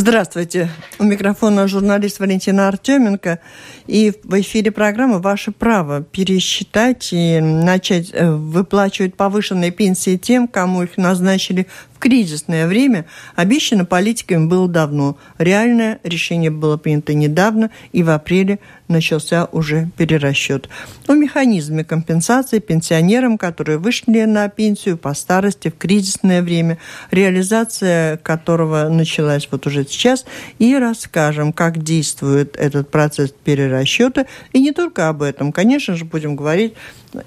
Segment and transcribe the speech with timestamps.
[0.00, 0.70] Здравствуйте.
[1.00, 3.40] У микрофона журналист Валентина Артеменко.
[3.88, 10.84] И в эфире программы «Ваше право» пересчитать и начать э, выплачивать повышенные пенсии тем, кому
[10.84, 13.06] их назначили в кризисное время,
[13.36, 15.18] обещано политиками было давно.
[15.38, 18.58] Реальное решение было принято недавно, и в апреле
[18.88, 20.68] начался уже перерасчет.
[21.06, 26.78] О механизме компенсации пенсионерам, которые вышли на пенсию по старости в кризисное время,
[27.10, 30.24] реализация которого началась вот уже сейчас,
[30.58, 34.26] и расскажем, как действует этот процесс перерасчета.
[34.52, 36.74] И не только об этом, конечно же, будем говорить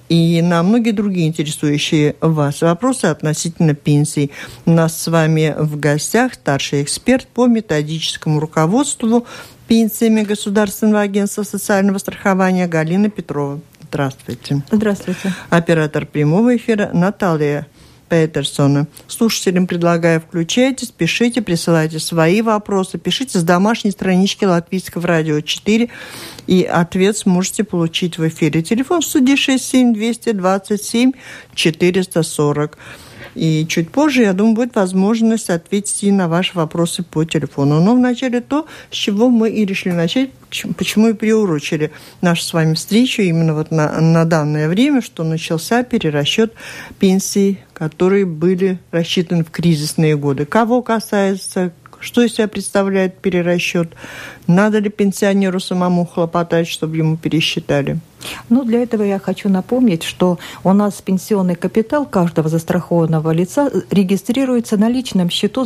[0.10, 4.32] и на многие другие интересующие вас вопросы относительно пенсий.
[4.66, 9.26] У нас с вами в гостях старший эксперт по методическому руководству
[9.68, 13.60] пенсиями Государственного агентства социального страхования Галина Петрова.
[13.84, 14.64] Здравствуйте.
[14.72, 15.34] Здравствуйте.
[15.50, 17.68] Оператор прямого эфира Наталья
[18.12, 18.88] Петерсона.
[19.08, 25.88] Слушателям предлагаю, включайтесь, пишите, присылайте свои вопросы, пишите с домашней странички Латвийского радио 4,
[26.46, 28.62] и ответ сможете получить в эфире.
[28.62, 31.14] Телефон студии 67 227
[31.56, 32.78] 440.
[33.36, 37.82] И чуть позже, я думаю, будет возможность ответить и на ваши вопросы по телефону.
[37.82, 40.32] Но вначале то, с чего мы и решили начать,
[40.78, 45.84] почему и приурочили нашу с вами встречу именно вот на, на данное время, что начался
[45.84, 46.54] перерасчет
[47.00, 50.46] пенсий, которые были рассчитаны в кризисные годы.
[50.46, 53.94] Кого касается, что из себя представляет перерасчет?
[54.48, 58.00] Надо ли пенсионеру самому хлопотать, чтобы ему пересчитали?
[58.50, 64.78] Ну, для этого я хочу напомнить, что у нас пенсионный капитал каждого застрахованного лица регистрируется
[64.78, 65.66] на личном счету,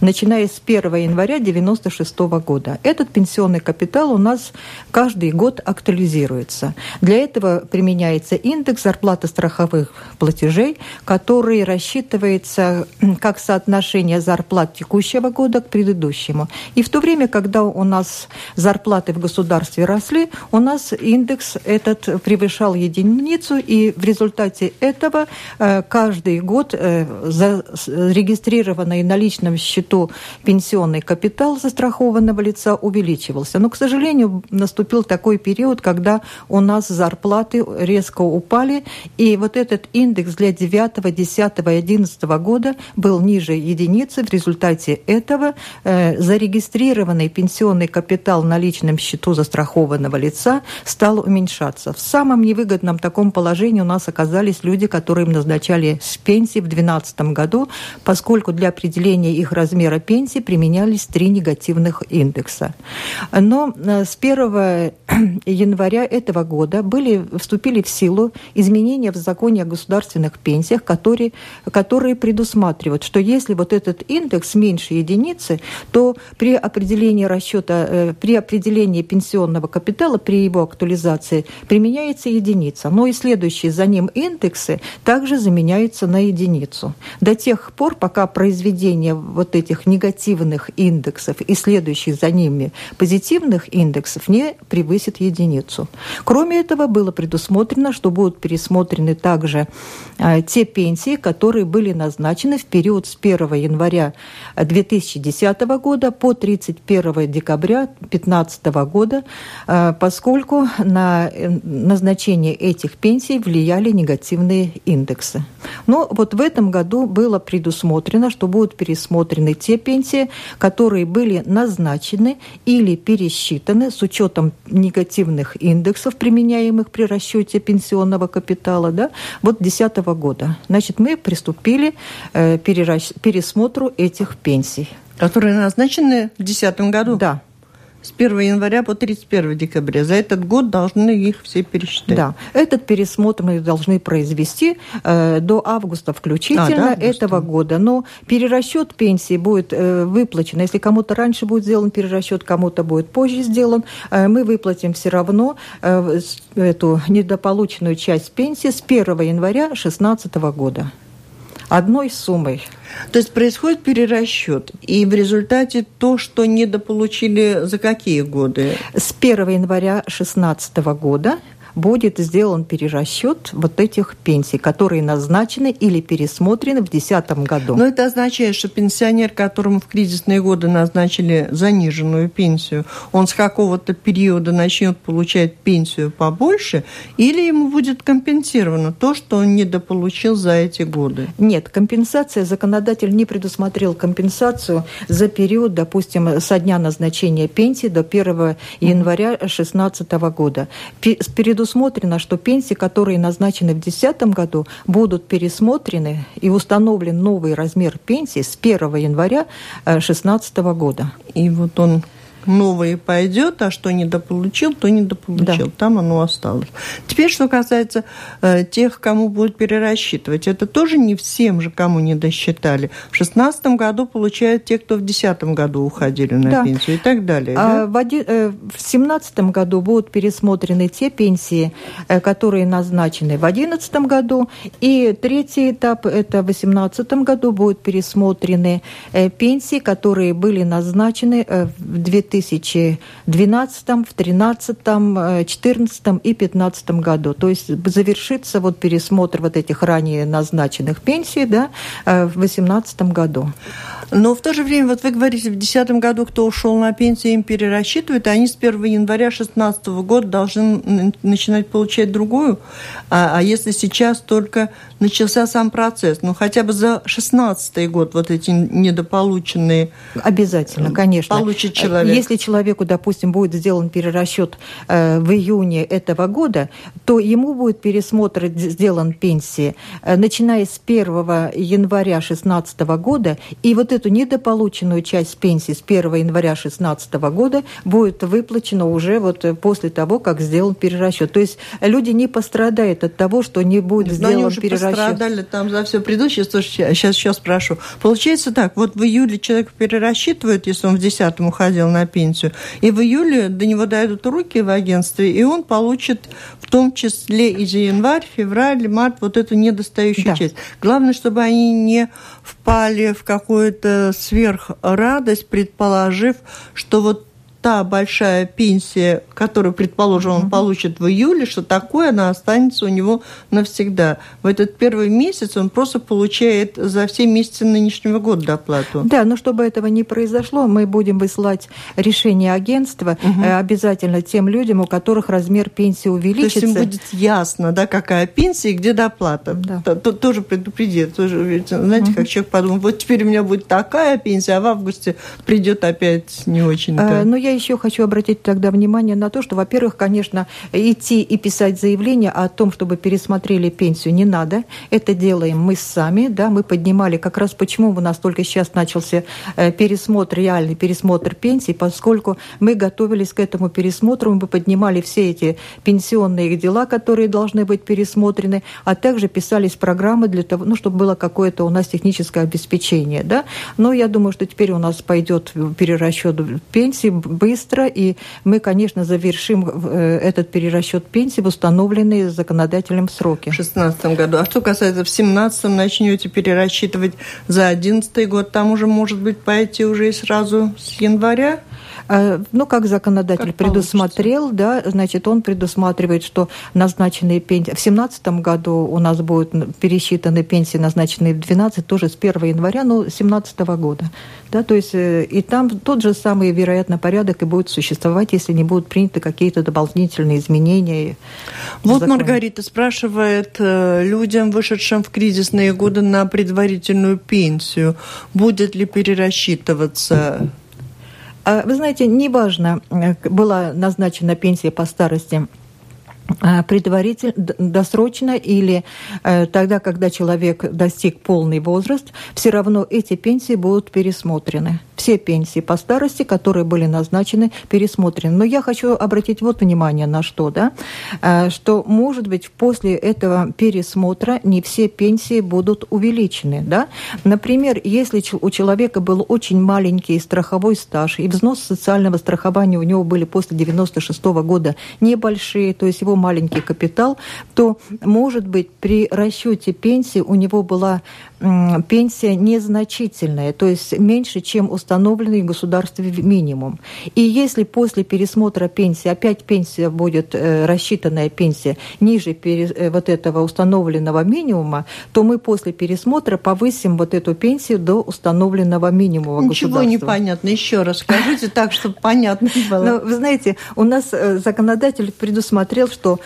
[0.00, 2.78] начиная с 1 января 1996 года.
[2.82, 4.52] Этот пенсионный капитал у нас
[4.90, 6.74] каждый год актуализируется.
[7.00, 12.86] Для этого применяется индекс зарплаты страховых платежей, который рассчитывается
[13.20, 16.48] как соотношение зарплат текущего года к предыдущему.
[16.74, 21.56] И в то время, когда у нас зарплаты в государстве росли, у нас индекс
[21.86, 25.26] этот превышал единицу, и в результате этого
[25.58, 30.10] э, каждый год э, зарегистрированный на личном счету
[30.44, 33.58] пенсионный капитал застрахованного лица увеличивался.
[33.58, 38.84] Но, к сожалению, наступил такой период, когда у нас зарплаты резко упали,
[39.18, 44.24] и вот этот индекс для 9, 10 и 11 года был ниже единицы.
[44.24, 45.54] В результате этого
[45.84, 51.92] э, зарегистрированный пенсионный капитал на личном счету застрахованного лица стал уменьшаться возвращаться.
[51.92, 57.20] В самом невыгодном таком положении у нас оказались люди, которым назначали с пенсии в 2012
[57.32, 57.68] году,
[58.04, 62.74] поскольку для определения их размера пенсии применялись три негативных индекса.
[63.32, 64.92] Но э, с 1
[65.46, 71.32] января этого года были, вступили в силу изменения в законе о государственных пенсиях, которые,
[71.70, 78.36] которые предусматривают, что если вот этот индекс меньше единицы, то при определении расчета, э, при
[78.36, 85.38] определении пенсионного капитала, при его актуализации применяется единица, но и следующие за ним индексы также
[85.38, 86.94] заменяются на единицу.
[87.20, 94.28] До тех пор, пока произведение вот этих негативных индексов и следующих за ними позитивных индексов
[94.28, 95.88] не превысит единицу.
[96.24, 99.68] Кроме этого, было предусмотрено, что будут пересмотрены также
[100.18, 104.14] э, те пенсии, которые были назначены в период с 1 января
[104.56, 109.24] 2010 года по 31 декабря 2015 года,
[109.66, 111.30] э, поскольку на
[111.62, 115.44] назначение этих пенсий влияли негативные индексы.
[115.86, 122.38] Но вот в этом году было предусмотрено, что будут пересмотрены те пенсии, которые были назначены
[122.66, 129.10] или пересчитаны с учетом негативных индексов, применяемых при расчете пенсионного капитала, да,
[129.42, 130.56] вот 2010 года.
[130.68, 131.94] Значит, мы приступили
[132.32, 133.12] э, перерас...
[133.20, 134.88] пересмотру этих пенсий.
[135.18, 137.16] Которые назначены в 2010 году?
[137.16, 137.42] Да
[138.02, 140.04] с 1 января по 31 декабря.
[140.04, 142.16] За этот год должны их все пересчитать.
[142.16, 147.04] Да, этот пересмотр мы должны произвести э, до августа включительно а, до августа.
[147.04, 147.78] этого года.
[147.78, 150.60] Но перерасчет пенсии будет э, выплачен.
[150.60, 155.56] Если кому-то раньше будет сделан перерасчет, кому-то будет позже сделан, э, мы выплатим все равно
[155.80, 156.20] э,
[156.54, 160.90] эту недополученную часть пенсии с 1 января 2016 года
[161.76, 162.62] одной суммой.
[163.12, 168.76] То есть происходит перерасчет, и в результате то, что недополучили за какие годы?
[168.94, 171.38] С 1 января 2016 года
[171.74, 177.76] будет сделан перерасчет вот этих пенсий, которые назначены или пересмотрены в 2010 году.
[177.76, 183.94] Но это означает, что пенсионер, которому в кризисные годы назначили заниженную пенсию, он с какого-то
[183.94, 186.84] периода начнет получать пенсию побольше,
[187.16, 191.28] или ему будет компенсировано то, что он недополучил за эти годы?
[191.38, 198.56] Нет, компенсация, законодатель не предусмотрел компенсацию за период, допустим, со дня назначения пенсии до 1
[198.80, 200.68] января 2016 года.
[201.62, 208.42] Предусмотрено, что пенсии, которые назначены в 2010 году, будут пересмотрены и установлен новый размер пенсии
[208.42, 209.46] с 1 января
[209.84, 211.12] 2016 года.
[211.34, 212.02] И вот он
[212.46, 215.66] новое пойдет, а что недополучил, то недополучил.
[215.66, 215.72] Да.
[215.76, 216.68] Там оно осталось.
[217.06, 218.04] Теперь, что касается
[218.40, 222.90] э, тех, кому будет перерасчитывать, это тоже не всем же, кому не досчитали.
[223.10, 226.64] В шестнадцатом году получают те, кто в десятом году уходили на да.
[226.64, 227.56] пенсию и так далее.
[227.56, 227.86] А да?
[227.86, 231.72] в э, семнадцатом году будут пересмотрены те пенсии,
[232.08, 234.48] э, которые назначены в одиннадцатом году,
[234.80, 241.66] и третий этап, это в восемнадцатом году будут пересмотрены э, пенсии, которые были назначены э,
[241.78, 247.34] в 2000 2012, в 2013, 2014 и 2015 году.
[247.34, 251.70] То есть завершится вот пересмотр вот этих ранее назначенных пенсий да,
[252.04, 253.52] э, в 2018 году.
[254.10, 257.32] Но в то же время, вот вы говорите, в 2010 году, кто ушел на пенсию,
[257.32, 262.58] им перерасчитывают, и они с 1 января 2016 года должны начинать получать другую.
[263.08, 264.70] А, а если сейчас только
[265.02, 269.90] начался сам процесс, ну хотя бы за 2016 год вот эти недополученные...
[270.22, 271.36] Обязательно, конечно.
[271.36, 272.14] Получит человек.
[272.14, 274.56] Если человеку, допустим, будет сделан перерасчет
[274.88, 276.70] э, в июне этого года,
[277.04, 281.14] то ему будет пересмотр сделан пенсии, э, начиная с 1
[281.54, 288.22] января 2016 года, и вот эту недополученную часть пенсии с 1 января 2016 года будет
[288.22, 291.32] выплачена уже вот э, после того, как сделан перерасчет.
[291.32, 294.91] То есть люди не пострадают от того, что не будет Но сделан перерасчет.
[294.96, 297.78] Пострадали там за все предыдущее, сейчас еще спрошу.
[298.00, 302.52] Получается так, вот в июле человек перерасчитывает, если он в 10 уходил на пенсию.
[302.80, 306.28] И в июле до него дойдут руки в агентстве, и он получит
[306.60, 310.36] в том числе и за январь, февраль, март вот эту недостающую да.
[310.36, 310.54] часть.
[310.80, 312.08] Главное, чтобы они не
[312.42, 316.36] впали в какую-то сверхрадость, предположив,
[316.74, 317.26] что вот
[317.62, 323.22] та большая пенсия, которую, предположим, он получит в июле, что такое, она останется у него
[323.52, 324.18] навсегда.
[324.42, 329.02] В этот первый месяц он просто получает за все месяцы нынешнего года доплату.
[329.04, 333.42] Да, но чтобы этого не произошло, мы будем выслать решение агентства угу.
[333.44, 336.60] обязательно тем людям, у которых размер пенсии увеличится.
[336.60, 339.54] То есть им будет ясно, да, какая пенсия и где доплата.
[339.54, 339.94] Да.
[339.94, 341.14] Тоже предупредит.
[341.14, 342.14] Тоже, знаете, угу.
[342.16, 345.14] как человек подумает, вот теперь у меня будет такая пенсия, а в августе
[345.46, 347.20] придет опять не очень-то.
[347.20, 351.36] А, но я еще хочу обратить тогда внимание на то, что, во-первых, конечно, идти и
[351.36, 354.64] писать заявление о том, чтобы пересмотрели пенсию, не надо.
[354.90, 359.24] Это делаем мы сами, да, мы поднимали как раз почему у нас только сейчас начался
[359.56, 365.56] э, пересмотр, реальный пересмотр пенсий, поскольку мы готовились к этому пересмотру, мы поднимали все эти
[365.84, 371.14] пенсионные дела, которые должны быть пересмотрены, а также писались программы для того, ну, чтобы было
[371.14, 373.44] какое-то у нас техническое обеспечение, да.
[373.76, 376.40] Но я думаю, что теперь у нас пойдет перерасчет
[376.70, 377.08] пенсии
[377.42, 383.50] быстро, и мы, конечно, завершим э, этот перерасчет пенсии в установленные законодателем сроки.
[383.50, 384.38] В 2016 году.
[384.38, 387.14] А что касается в 2017 начнете перерасчитывать
[387.48, 391.60] за 2011 год, там уже, может быть, пойти уже и сразу с января?
[392.08, 397.70] А, ну, как законодатель как предусмотрел, да, значит, он предусматривает, что назначенные пенсии...
[397.70, 402.84] В 2017 году у нас будут пересчитаны пенсии, назначенные в 2012, тоже с 1 января,
[402.84, 404.10] ну, 2017 года.
[404.50, 408.52] Да, то есть э, и там тот же самый, вероятно, порядок и будет существовать, если
[408.52, 411.16] не будут приняты какие-то дополнительные изменения.
[411.82, 417.96] Вот Маргарита спрашивает э, людям, вышедшим в кризисные годы на предварительную пенсию,
[418.34, 420.50] будет ли перерасчитываться
[421.44, 425.46] вы знаете, неважно, э, была назначена пенсия по старости
[426.40, 428.84] Э, предварительно, досрочно или
[429.24, 434.80] э, тогда, когда человек достиг полный возраст, все равно эти пенсии будут пересмотрены.
[435.02, 438.36] Все пенсии по старости, которые были назначены, пересмотрены.
[438.36, 440.70] Но я хочу обратить вот внимание на что, да,
[441.20, 446.86] э, что, может быть, после этого пересмотра не все пенсии будут увеличены, да.
[447.24, 453.02] Например, если у человека был очень маленький страховой стаж и взнос социального страхования у него
[453.02, 457.18] были после 96 -го года небольшие, то есть его маленький капитал,
[457.56, 461.02] то, может быть, при расчете пенсии у него была
[461.88, 466.78] пенсия незначительная, то есть меньше, чем установленный государстве минимум.
[467.14, 473.42] И если после пересмотра пенсии опять пенсия будет, э, рассчитанная пенсия, ниже э, вот этого
[473.42, 479.98] установленного минимума, то мы после пересмотра повысим вот эту пенсию до установленного минимума Ничего не
[479.98, 480.48] понятно.
[480.48, 482.84] Еще раз скажите так, чтобы понятно было.
[482.84, 486.20] Ну, вы знаете, у нас э, законодатель предусмотрел, что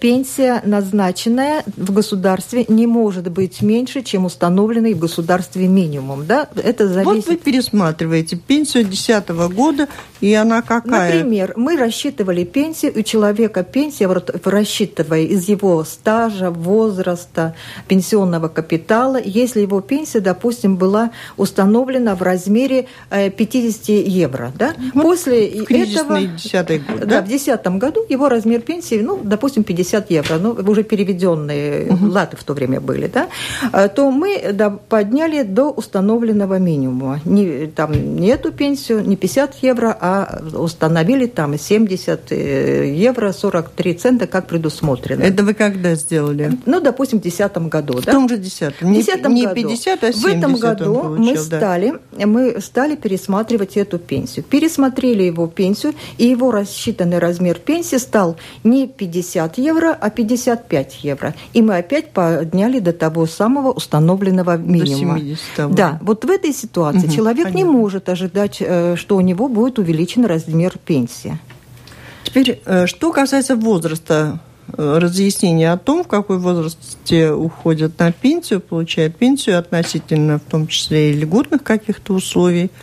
[0.00, 6.26] пенсия, назначенная в государстве, не может быть меньше, чем установленный в государстве минимум.
[6.26, 6.48] Да?
[6.62, 7.26] Это зависит...
[7.26, 9.88] Вот вы пересматриваете пенсию 2010 года,
[10.20, 11.14] и она какая?
[11.14, 14.08] Например, мы рассчитывали пенсию, у человека пенсия,
[14.44, 17.54] рассчитывая из его стажа, возраста,
[17.88, 24.52] пенсионного капитала, если его пенсия, допустим, была установлена в размере 50 э, евро.
[24.54, 24.74] Да?
[24.94, 26.20] Вот После этого...
[26.20, 27.06] 10 год, да?
[27.06, 32.10] да, в 2010 году его размер пенсии, ну, допустим, 50 евро, ну, уже переведенные угу.
[32.10, 33.28] латы в то время были, да,
[33.72, 37.20] э, то мы да, подняли до установленного минимума.
[37.24, 43.94] Не, там не эту пенсию, не 50 евро, а установили там 70 э, евро 43
[43.94, 45.22] цента, как предусмотрено.
[45.22, 46.58] Это вы когда сделали?
[46.66, 47.98] Ну, допустим, в 2010 году.
[47.98, 48.12] В да?
[48.12, 49.54] том же 10 В 10 не году.
[49.54, 51.58] 50, а 70 В этом году получил, мы, да.
[51.58, 54.44] стали, мы стали пересматривать эту пенсию.
[54.44, 61.34] Пересмотрели его пенсию, и его рассчитанный размер пенсии стал не 50 евро, а 55 евро.
[61.52, 65.14] И мы опять подняли до того самого установленного минимума.
[65.14, 67.58] До 70 Да, вот в этой ситуации угу, человек понятно.
[67.58, 71.38] не может ожидать, э, что у него будет увеличен размер пенсии.
[72.24, 74.40] Теперь, э, что касается возраста,
[74.76, 80.66] э, разъяснения о том, в какой возрасте уходят на пенсию, получают пенсию относительно, в том
[80.66, 82.70] числе и льготных каких-то условий–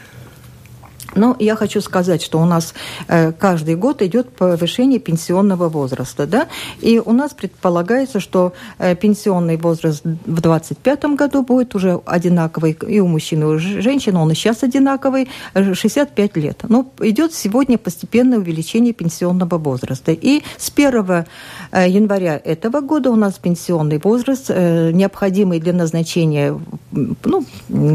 [1.16, 2.74] но я хочу сказать, что у нас
[3.08, 6.48] э, каждый год идет повышение пенсионного возраста, да,
[6.82, 13.00] и у нас предполагается, что э, пенсионный возраст в 2025 году будет уже одинаковый и
[13.00, 16.63] у мужчин, и у женщин, он и сейчас одинаковый, 65 э, лет.
[16.68, 20.12] Но идет сегодня постепенное увеличение пенсионного возраста.
[20.12, 21.25] И с 1
[21.72, 26.60] января этого года у нас пенсионный возраст, необходимый для назначения
[26.92, 27.46] ну,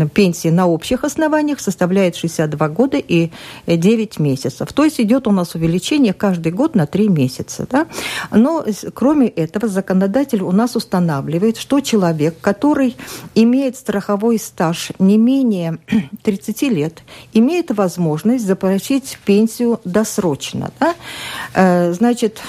[0.08, 3.30] пенсии на общих основаниях, составляет 62 года и
[3.66, 4.72] 9 месяцев.
[4.72, 7.66] То есть идет у нас увеличение каждый год на 3 месяца.
[7.70, 7.86] Да?
[8.30, 12.96] Но кроме этого законодатель у нас устанавливает, что человек, который
[13.34, 15.78] имеет страховой стаж не менее
[16.22, 20.70] 30 лет, имеет возможность заплатить пенсию досрочно.
[20.80, 20.94] Да?
[21.54, 22.40] Э, значит,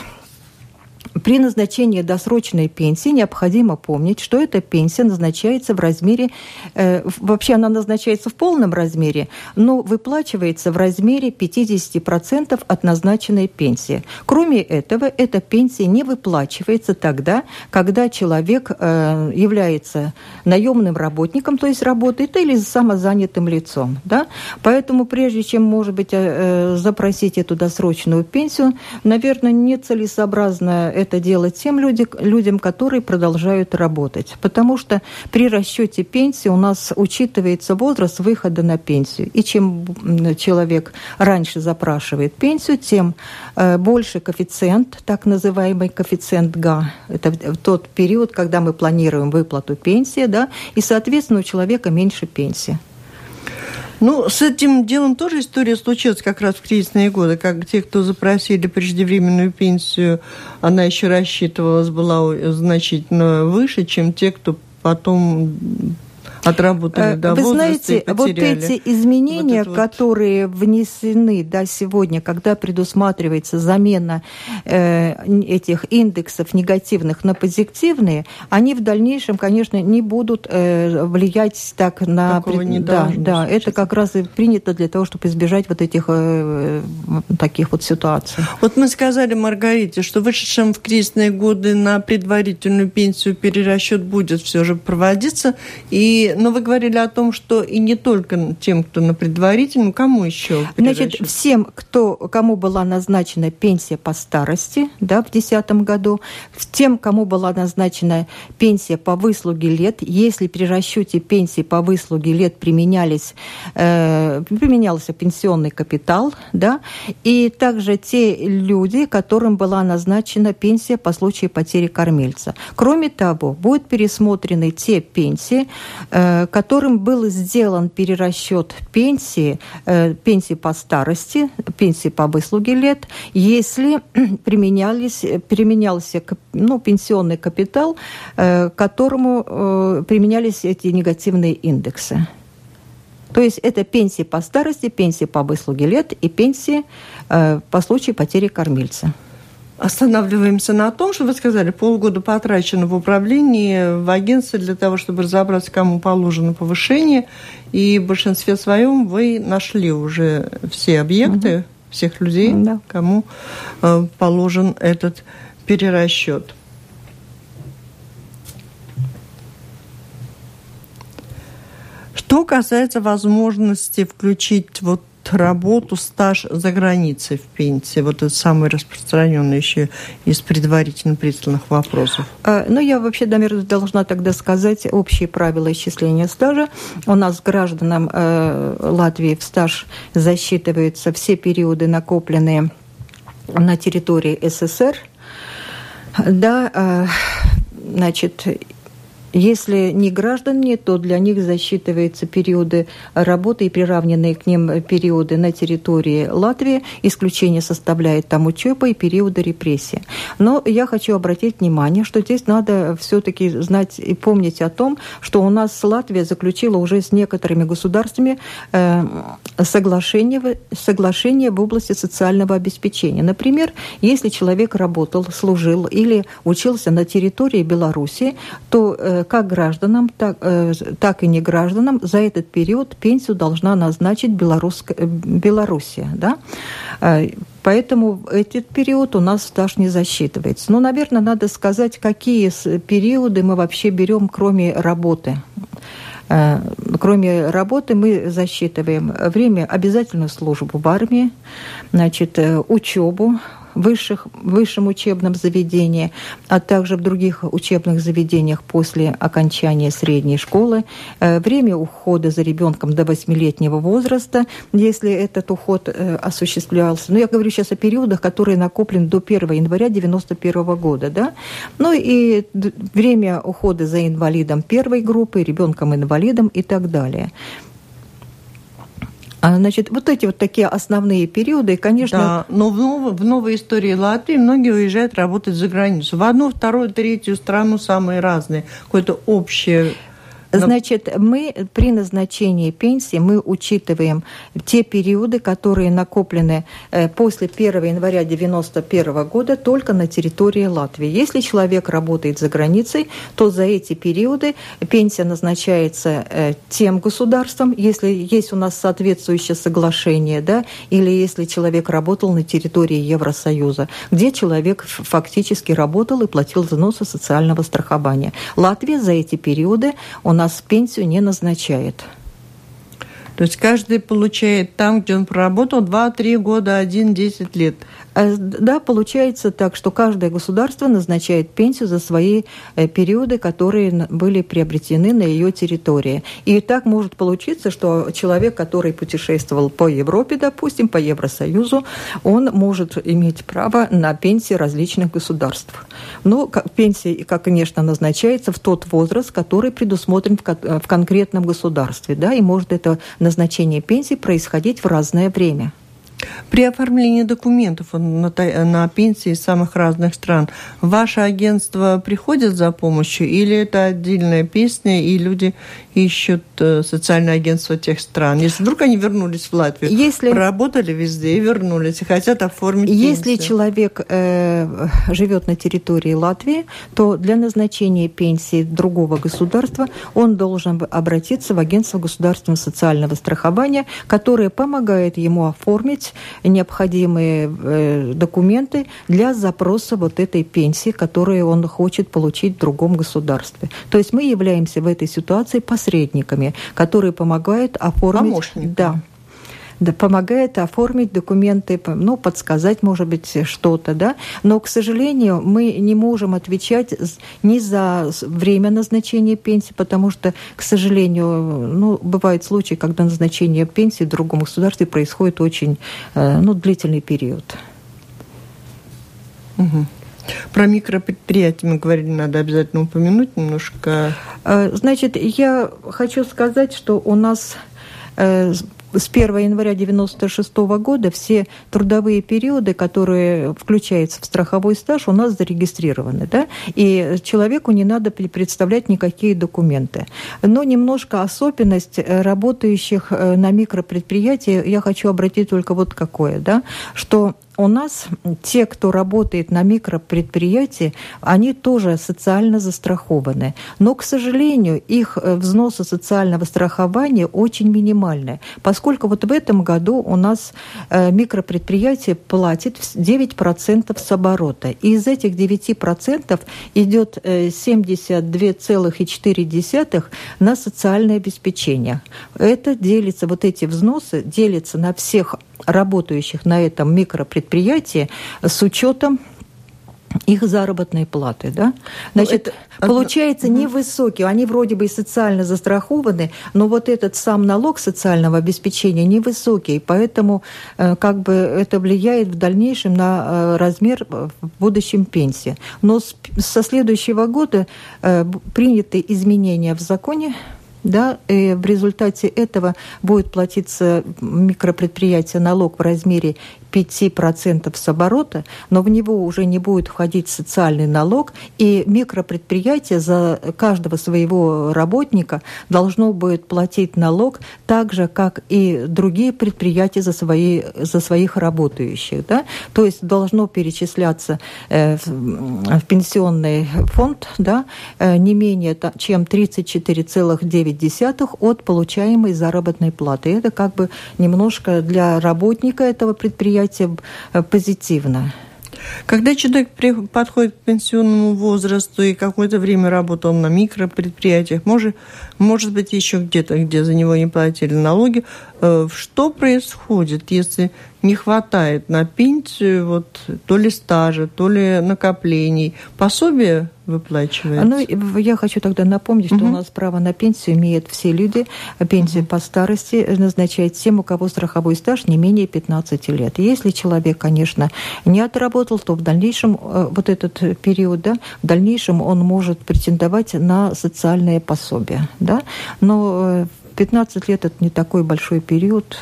[1.23, 6.29] при назначении досрочной пенсии необходимо помнить, что эта пенсия назначается в размере,
[6.73, 14.03] э, вообще она назначается в полном размере, но выплачивается в размере 50% от назначенной пенсии.
[14.25, 21.81] Кроме этого, эта пенсия не выплачивается тогда, когда человек э, является наемным работником, то есть
[21.81, 23.99] работает, или самозанятым лицом.
[24.03, 24.27] Да?
[24.63, 31.55] Поэтому прежде чем, может быть, э, э запросить эту досрочную пенсию, наверное, нецелесообразно это делать
[31.55, 34.35] тем люди, людям, которые продолжают работать.
[34.41, 39.29] Потому что при расчете пенсии у нас учитывается возраст выхода на пенсию.
[39.33, 39.85] И чем
[40.35, 43.15] человек раньше запрашивает пенсию, тем
[43.55, 46.93] э, больше коэффициент, так называемый коэффициент ГА.
[47.07, 52.77] Это тот период, когда мы планируем выплату пенсии, да, и, соответственно, у человека меньше пенсии.
[53.99, 58.03] Ну, с этим делом тоже история случилась как раз в кризисные годы, как те, кто
[58.03, 60.19] запросили преждевременную пенсию,
[60.61, 65.55] она еще рассчитывалась, была значительно выше, чем те, кто потом
[66.45, 70.57] отработали э, до Вы знаете, вот эти изменения, вот которые вот.
[70.57, 74.21] внесены да, сегодня, когда предусматривается замена
[74.63, 82.01] э, этих индексов негативных на позитивные, они в дальнейшем, конечно, не будут э, влиять так
[82.01, 82.35] на...
[82.35, 86.05] Такого не да, да, это как раз и принято для того, чтобы избежать вот этих
[86.07, 86.81] э,
[87.39, 88.43] таких вот ситуаций.
[88.61, 94.63] Вот мы сказали Маргарите, что вышедшим в кризисные годы на предварительную пенсию перерасчет будет все
[94.63, 95.55] же проводиться,
[95.89, 100.23] и но вы говорили о том, что и не только тем, кто на предварительном, кому
[100.23, 100.67] еще?
[100.77, 106.21] Значит, всем, кто, кому была назначена пенсия по старости да, в 2010 году,
[106.71, 108.27] тем, кому была назначена
[108.57, 113.35] пенсия по выслуге лет, если при расчете пенсии по выслуге лет применялись,
[113.75, 116.81] э, применялся пенсионный капитал, да,
[117.23, 122.53] и также те люди, которым была назначена пенсия по случаю потери кормильца.
[122.75, 125.67] Кроме того, будут пересмотрены те пенсии,
[126.11, 129.59] э, которым был сделан перерасчет пенсии,
[130.23, 134.01] пенсии по старости, пенсии по выслуге лет, если
[134.43, 136.21] применялись, применялся
[136.53, 137.97] ну, пенсионный капитал,
[138.35, 142.27] которому применялись эти негативные индексы.
[143.35, 146.83] То есть это пенсии по старости, пенсии по выслуге лет и пенсии
[147.27, 149.13] э, по случаю потери кормильца.
[149.77, 155.23] Останавливаемся на том, что вы сказали, полгода потрачено в управлении, в агентстве для того, чтобы
[155.23, 157.27] разобраться, кому положено повышение.
[157.73, 161.63] И в большинстве своем вы нашли уже все объекты, угу.
[161.89, 162.79] всех людей, да.
[162.87, 163.25] кому
[163.81, 165.25] э, положен этот
[165.65, 166.55] перерасчет.
[172.13, 175.01] Что касается возможности включить вот
[175.33, 177.99] работу, стаж за границей в пенсии?
[177.99, 179.89] Вот это самый распространенный еще
[180.25, 182.25] из предварительно присланных вопросов.
[182.43, 186.67] А, ну, я вообще, наверное, должна тогда сказать общие правила исчисления стажа.
[187.05, 192.69] У нас гражданам э, Латвии в стаж засчитываются все периоды, накопленные
[193.47, 194.95] на территории СССР.
[196.17, 197.07] Да, э,
[197.95, 198.45] значит,
[199.35, 205.51] если не граждане, то для них засчитываются периоды работы и приравненные к ним периоды на
[205.51, 206.83] территории Латвии.
[207.03, 210.03] Исключение составляет там учеба и периоды репрессии.
[210.39, 215.43] Но я хочу обратить внимание, что здесь надо все-таки знать и помнить о том, что
[215.43, 218.39] у нас Латвия заключила уже с некоторыми государствами
[218.71, 219.03] э,
[219.61, 223.21] соглашение, соглашение в области социального обеспечения.
[223.21, 228.35] Например, если человек работал, служил или учился на территории Беларуси,
[228.69, 233.75] то э, как гражданам, так, э, так и не гражданам за этот период пенсию должна
[233.75, 236.09] назначить э, Белоруссия.
[236.13, 236.37] Да?
[237.01, 237.29] Э,
[237.63, 240.71] поэтому этот период у нас стаж не засчитывается.
[240.71, 245.37] Ну, наверное, надо сказать, какие периоды мы вообще берем, кроме работы.
[246.99, 251.29] Кроме работы мы засчитываем время обязательную службу в армии,
[251.91, 253.35] значит, учебу,
[253.75, 256.11] высших, высшем учебном заведении,
[256.47, 260.83] а также в других учебных заведениях после окончания средней школы.
[261.19, 267.11] Э, время ухода за ребенком до восьмилетнего возраста, если этот уход э, осуществлялся.
[267.11, 271.09] Ну, я говорю сейчас о периодах, которые накоплены до 1 января 1991 года.
[271.09, 271.33] Да?
[271.77, 272.43] Ну и
[272.93, 277.31] время ухода за инвалидом первой группы, ребенком-инвалидом и так далее.
[279.45, 282.17] А, значит, вот эти вот такие основные периоды, конечно...
[282.17, 283.13] Да, но в, нов...
[283.13, 286.17] в новой истории Латвии многие уезжают работать за границу.
[286.17, 288.65] В одну, вторую, третью страну самые разные.
[288.85, 289.93] Какое-то общее
[290.59, 294.23] Значит, мы при назначении пенсии мы учитываем
[294.65, 301.07] те периоды, которые накоплены э, после 1 января 1991 года только на территории Латвии.
[301.07, 304.55] Если человек работает за границей, то за эти периоды
[304.89, 311.89] пенсия назначается э, тем государством, если есть у нас соответствующее соглашение, да, или если человек
[311.89, 318.33] работал на территории Евросоюза, где человек фактически работал и платил взносы социального страхования.
[318.55, 322.03] Латвия за эти периоды у нас нас пенсию не назначает.
[323.35, 327.75] То есть каждый получает там, где он проработал 2-3 года, 1-10 лет.
[328.15, 332.43] Э, да, получается так, что каждое государство назначает пенсию за свои
[332.75, 336.23] э, периоды, которые были приобретены на ее территории.
[336.45, 341.85] И так может получиться, что человек, который путешествовал по Европе, допустим, по Евросоюзу,
[342.23, 345.85] он может иметь право на пенсии различных государств.
[346.23, 352.15] Но пенсия, как, конечно, назначается в тот возраст, который предусмотрен в конкретном государстве.
[352.15, 355.73] Да, и может это назначение пенсии происходить в разное время.
[356.49, 358.31] При оформлении документов на,
[358.65, 360.49] на пенсии из самых разных стран.
[360.81, 365.53] Ваше агентство приходит за помощью или это отдельная песня, и люди
[365.95, 368.39] ищут э, социальное агентство тех стран?
[368.39, 373.35] Если вдруг они вернулись в Латвию, если, проработали везде и вернулись, и хотят оформить Если
[373.35, 373.47] пенсию.
[373.47, 381.53] человек э, живет на территории Латвии, то для назначения пенсии другого государства он должен обратиться
[381.53, 390.19] в агентство государственного социального страхования, которое помогает ему оформить необходимые э, документы для запроса вот
[390.19, 393.69] этой пенсии, которую он хочет получить в другом государстве.
[393.89, 398.31] То есть мы являемся в этой ситуации посредниками, которые помогают оформить...
[398.31, 398.73] Помощниками.
[398.75, 398.99] Да
[399.81, 404.15] да, помогает оформить документы, ну, подсказать, может быть, что-то, да.
[404.41, 406.93] Но, к сожалению, мы не можем отвечать
[407.43, 414.05] ни за время назначения пенсии, потому что, к сожалению, ну, бывают случаи, когда назначение пенсии
[414.05, 415.77] в другом государстве происходит очень,
[416.13, 417.43] э, ну, длительный период.
[419.57, 419.85] Угу.
[420.53, 424.13] Про микропредприятия мы говорили, надо обязательно упомянуть немножко.
[424.43, 427.57] Э, значит, я хочу сказать, что у нас
[428.17, 435.11] э, с 1 января 1996 года все трудовые периоды, которые включаются в страховой стаж, у
[435.11, 436.27] нас зарегистрированы.
[436.31, 436.47] Да?
[436.75, 440.05] И человеку не надо представлять никакие документы.
[440.41, 447.35] Но немножко особенность э, работающих на микропредприятии я хочу обратить только вот какое, да, что
[447.57, 448.05] у нас
[448.41, 453.55] те, кто работает на микропредприятии, они тоже социально застрахованы.
[453.79, 459.95] Но, к сожалению, их э, взносы социального страхования очень минимальные, поскольку вот в этом году
[459.97, 460.53] у нас
[460.89, 464.69] э, микропредприятие платит 9% с оборота.
[464.69, 466.39] И из этих 9%
[466.73, 470.01] идет 72,4 э,
[470.39, 472.01] на социальное обеспечение.
[472.37, 477.44] Это делится, вот эти взносы делятся на всех работающих на этом микропредприятии
[478.41, 479.19] с учетом
[480.25, 481.73] их заработной платы, да?
[482.13, 482.87] Ну, Значит, это...
[482.87, 484.23] получается невысокий.
[484.23, 490.43] Они вроде бы и социально застрахованы, но вот этот сам налог социального обеспечения невысокий, поэтому
[490.77, 495.57] э, как бы это влияет в дальнейшем на э, размер в будущем пенсии.
[495.81, 495.99] Но
[496.37, 497.67] со следующего года
[498.01, 500.35] э, приняты изменения в законе
[500.85, 506.35] да, и в результате этого будет платиться микропредприятие налог в размере
[506.75, 513.39] 5% с оборота, но в него уже не будет входить социальный налог, и микропредприятие за
[513.57, 520.63] каждого своего работника должно будет платить налог так же, как и другие предприятия за, свои,
[520.75, 522.27] за своих работающих.
[522.27, 522.45] Да?
[522.73, 527.65] То есть должно перечисляться э, в, в пенсионный фонд да,
[527.99, 530.74] э, не менее чем 34,9
[531.39, 533.33] от получаемой заработной платы.
[533.33, 536.95] Это как бы немножко для работника этого предприятия
[537.33, 538.33] э, позитивно.
[539.05, 539.69] Когда человек
[540.11, 544.95] подходит к пенсионному возрасту и какое-то время работал на микропредприятиях, может,
[545.37, 548.23] может быть, еще где-то, где за него не платили налоги,
[548.61, 550.71] э, что происходит, если
[551.05, 555.75] не хватает на пенсию вот, то ли стажа, то ли накоплений?
[555.97, 557.65] Пособие выплачивается?
[557.65, 559.45] Ну, я хочу тогда напомнить, что угу.
[559.45, 561.45] у нас право на пенсию имеют все люди.
[561.89, 562.29] Пенсию угу.
[562.29, 566.39] по старости назначает тем, у кого страховой стаж не менее 15 лет.
[566.39, 567.69] Если человек, конечно,
[568.03, 573.33] не отработал, то в дальнейшем э, вот этот период, да, в дальнейшем он может претендовать
[573.33, 575.07] на социальное пособие.
[575.19, 575.43] Да?
[575.81, 578.97] Но 15 э, лет– это не такой большой период.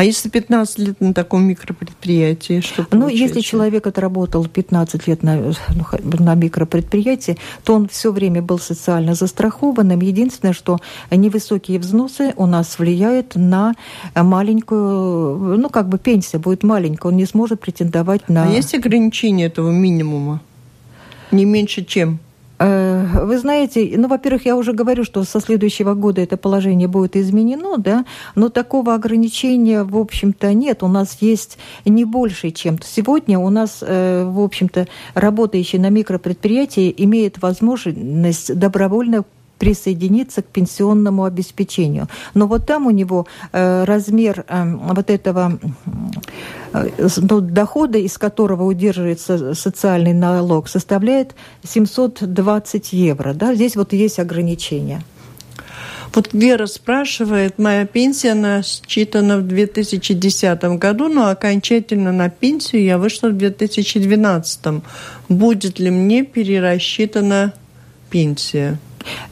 [0.00, 2.86] А если 15 лет на таком микропредприятии, что?
[2.90, 5.54] Ну, если человек отработал 15 лет на, ну,
[6.02, 10.00] на микропредприятии, то он все время был социально застрахованным.
[10.00, 10.78] Единственное, что
[11.10, 13.74] невысокие взносы у нас влияют на
[14.14, 18.44] маленькую, ну, как бы пенсия будет маленькая, он не сможет претендовать на...
[18.44, 20.40] А есть ограничение этого минимума?
[21.30, 22.20] Не меньше чем?
[22.60, 27.16] Э, вы знаете, ну, во-первых, я уже говорю, что со следующего года это положение будет
[27.16, 30.82] изменено, да, но такого ограничения, в общем-то, нет.
[30.82, 33.38] У нас есть не больше, чем сегодня.
[33.38, 39.24] У нас, э, в общем-то, работающий на микропредприятии имеет возможность добровольно
[39.60, 42.08] присоединиться к пенсионному обеспечению.
[42.32, 45.58] Но вот там у него э, размер э, вот этого
[46.72, 53.34] э, ну, дохода, из которого удерживается социальный налог, составляет 720 евро.
[53.34, 53.54] Да?
[53.54, 55.02] Здесь вот есть ограничения.
[56.14, 63.28] Вот Вера спрашивает, моя пенсия насчитана в 2010 году, но окончательно на пенсию я вышла
[63.28, 64.82] в 2012.
[65.28, 67.52] Будет ли мне перерасчитана
[68.08, 68.78] пенсия?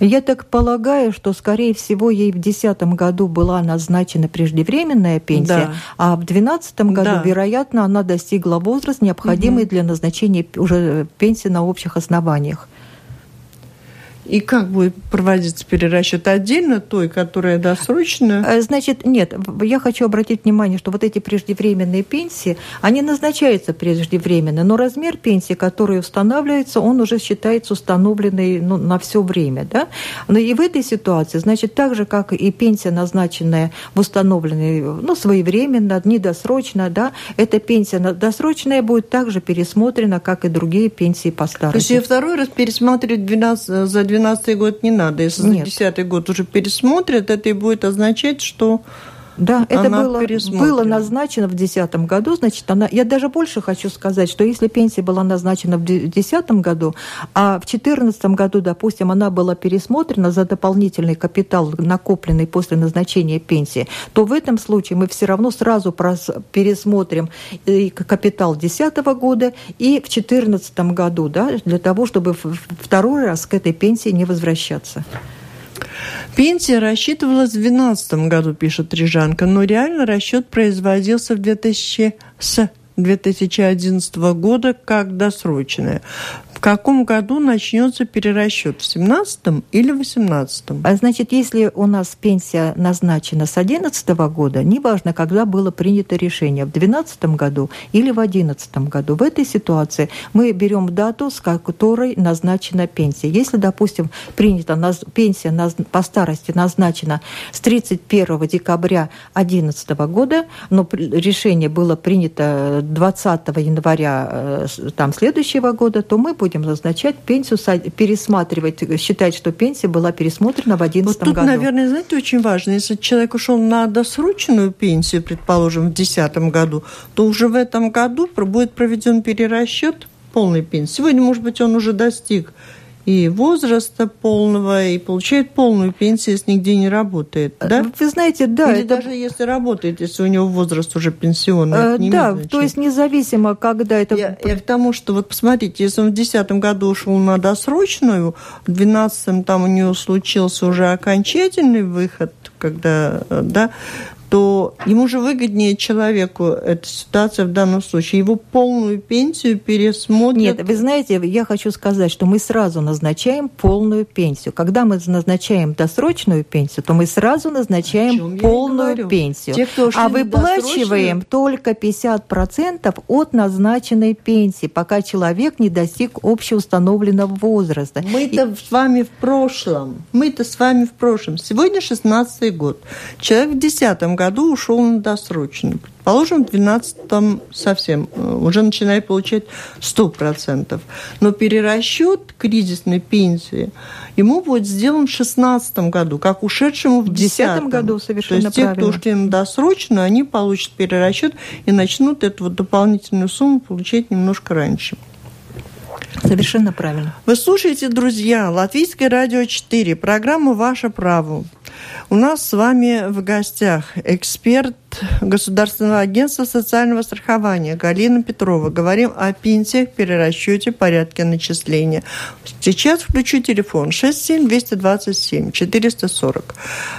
[0.00, 5.72] Я так полагаю, что, скорее всего, ей в 2010 году была назначена преждевременная пенсия, да.
[5.96, 7.22] а в 2012 году, да.
[7.24, 9.70] вероятно, она достигла возраст, необходимый угу.
[9.70, 12.68] для назначения уже пенсии на общих основаниях.
[14.28, 18.44] И как будет проводиться перерасчет отдельно той, которая досрочная?
[18.44, 19.34] Э, значит, нет.
[19.62, 25.54] Я хочу обратить внимание, что вот эти преждевременные пенсии, они назначаются преждевременно, но размер пенсии,
[25.54, 29.66] который устанавливается, он уже считается установленный ну, на все время.
[29.70, 29.88] Да?
[30.28, 35.16] Но и в этой ситуации, значит, так же, как и пенсия, назначенная в установленной, ну,
[35.16, 41.72] своевременно, недосрочно, да, эта пенсия досрочная будет также пересмотрена, как и другие пенсии по старости.
[41.72, 44.17] То есть ее второй раз пересматривать 12, за 12
[44.56, 45.22] год не надо.
[45.22, 45.58] Если Нет.
[45.66, 48.82] за 10 год уже пересмотрят, это и будет означать, что
[49.38, 50.20] Да, это было,
[50.58, 55.02] было назначено в 2010 году, значит, она, я даже больше хочу сказать, что если пенсия
[55.02, 56.94] была назначена в 2010 году,
[57.34, 63.88] а в 2014 году, допустим, она была пересмотрена за дополнительный капитал, накопленный после назначения пенсии,
[64.12, 67.28] то в этом случае мы все равно сразу пересмотрим
[67.64, 73.54] и капитал 2010 года и в 2014 году, да, для того, чтобы второй раз к
[73.54, 75.04] этой пенсии не возвращаться.
[76.36, 84.16] Пенсия рассчитывалась в 2012 году, пишет Рижанка, но реально расчет производился в 2000 с 2011
[84.16, 86.02] года как досрочная.
[86.58, 88.80] В каком году начнется перерасчет?
[88.80, 90.64] В 17 или 18?
[90.82, 96.64] А значит, если у нас пенсия назначена с 11 года, неважно, когда было принято решение,
[96.64, 102.16] в 12 году или в 11 году, в этой ситуации мы берем дату, с которой
[102.16, 103.30] назначена пенсия.
[103.30, 104.74] Если, допустим, принята
[105.14, 105.54] пенсия
[105.92, 107.20] по старости назначена
[107.52, 114.66] с 31 декабря 2011 года, но решение было принято 20 января э,
[114.96, 117.58] там, следующего года, то мы будем назначать пенсию,
[117.90, 121.46] пересматривать, считать, что пенсия была пересмотрена в 2011 вот тут, году.
[121.46, 126.84] наверное, знаете, очень важно, если человек ушел на досрочную пенсию, предположим, в 2010 году,
[127.14, 130.94] то уже в этом году будет проведен перерасчет полной пенсии.
[130.94, 132.52] Сегодня, может быть, он уже достиг
[133.04, 137.86] и возраста полного, и получает полную пенсию, если нигде не работает, э, да?
[137.98, 138.72] Вы знаете, да.
[138.72, 138.96] Или это...
[138.96, 141.94] даже если работает, если у него возраст уже пенсионный.
[141.94, 144.14] А, да, то есть независимо, когда это...
[144.14, 148.34] Я, я к тому, что вот посмотрите, если он в 2010 году ушел на досрочную,
[148.66, 153.70] в 2012 там у него случился уже окончательный выход, когда, э, да,
[154.30, 158.18] то ему же выгоднее человеку эта ситуация в данном случае.
[158.18, 160.58] Его полную пенсию пересмотрят.
[160.58, 164.52] Нет, вы знаете, я хочу сказать, что мы сразу назначаем полную пенсию.
[164.52, 169.54] Когда мы назначаем досрочную пенсию, то мы сразу назначаем полную пенсию.
[169.54, 178.04] Те, кто а выплачиваем только 50% от назначенной пенсии, пока человек не достиг общеустановленного возраста.
[178.06, 178.54] Мы-то И...
[178.54, 180.04] с вами в прошлом.
[180.12, 181.38] Мы-то с вами в прошлом.
[181.38, 182.80] Сегодня 16 год.
[183.20, 185.78] Человек в 10 году ушел на досрочную.
[185.78, 189.44] Предположим, в 2012 совсем э, уже начинает получать
[189.80, 190.80] 100%.
[191.20, 193.70] Но перерасчет кризисной пенсии
[194.16, 197.98] ему будет сделан в 2016 году, как ушедшему в 2010 году.
[197.98, 201.34] Совершенно То есть те, кто ушли на досрочную, они получат перерасчет
[201.66, 204.96] и начнут эту вот дополнительную сумму получать немножко раньше.
[206.22, 207.14] Совершенно правильно.
[207.26, 211.44] Вы слушаете, друзья, Латвийское радио 4, программа «Ваше право».
[212.10, 214.76] У нас с вами в гостях эксперт
[215.20, 218.70] Государственного агентства социального страхования Галина Петрова.
[218.70, 222.02] Говорим о пенсиях, перерасчете, порядке начисления.
[222.60, 226.54] Сейчас включу телефон 67 227 440.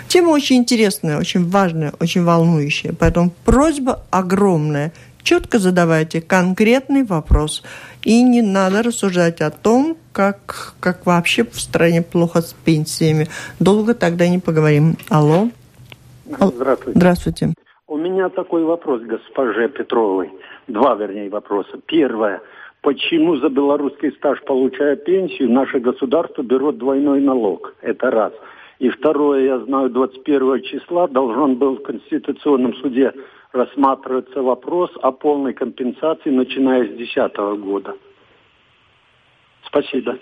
[0.08, 2.94] Тема очень интересная, очень важная, очень волнующая.
[2.94, 4.94] Поэтому просьба огромная.
[5.24, 7.64] Четко задавайте конкретный вопрос.
[8.04, 13.28] И не надо рассуждать о том, как, как вообще в стране плохо с пенсиями.
[13.60, 14.96] Долго тогда не поговорим.
[15.10, 15.50] Алло.
[16.26, 17.00] Здравствуйте.
[17.00, 17.54] Здравствуйте.
[17.88, 20.32] У меня такой вопрос госпоже Петровой.
[20.68, 21.80] Два, вернее, вопроса.
[21.88, 22.42] Первое.
[22.82, 27.74] Почему за белорусский стаж, получая пенсию, наше государство берет двойной налог?
[27.82, 28.34] Это раз.
[28.80, 33.12] И второе, я знаю, 21 числа должен был в Конституционном суде
[33.52, 37.96] рассматриваться вопрос о полной компенсации, начиная с 2010 года.
[39.70, 40.20] Спасибо.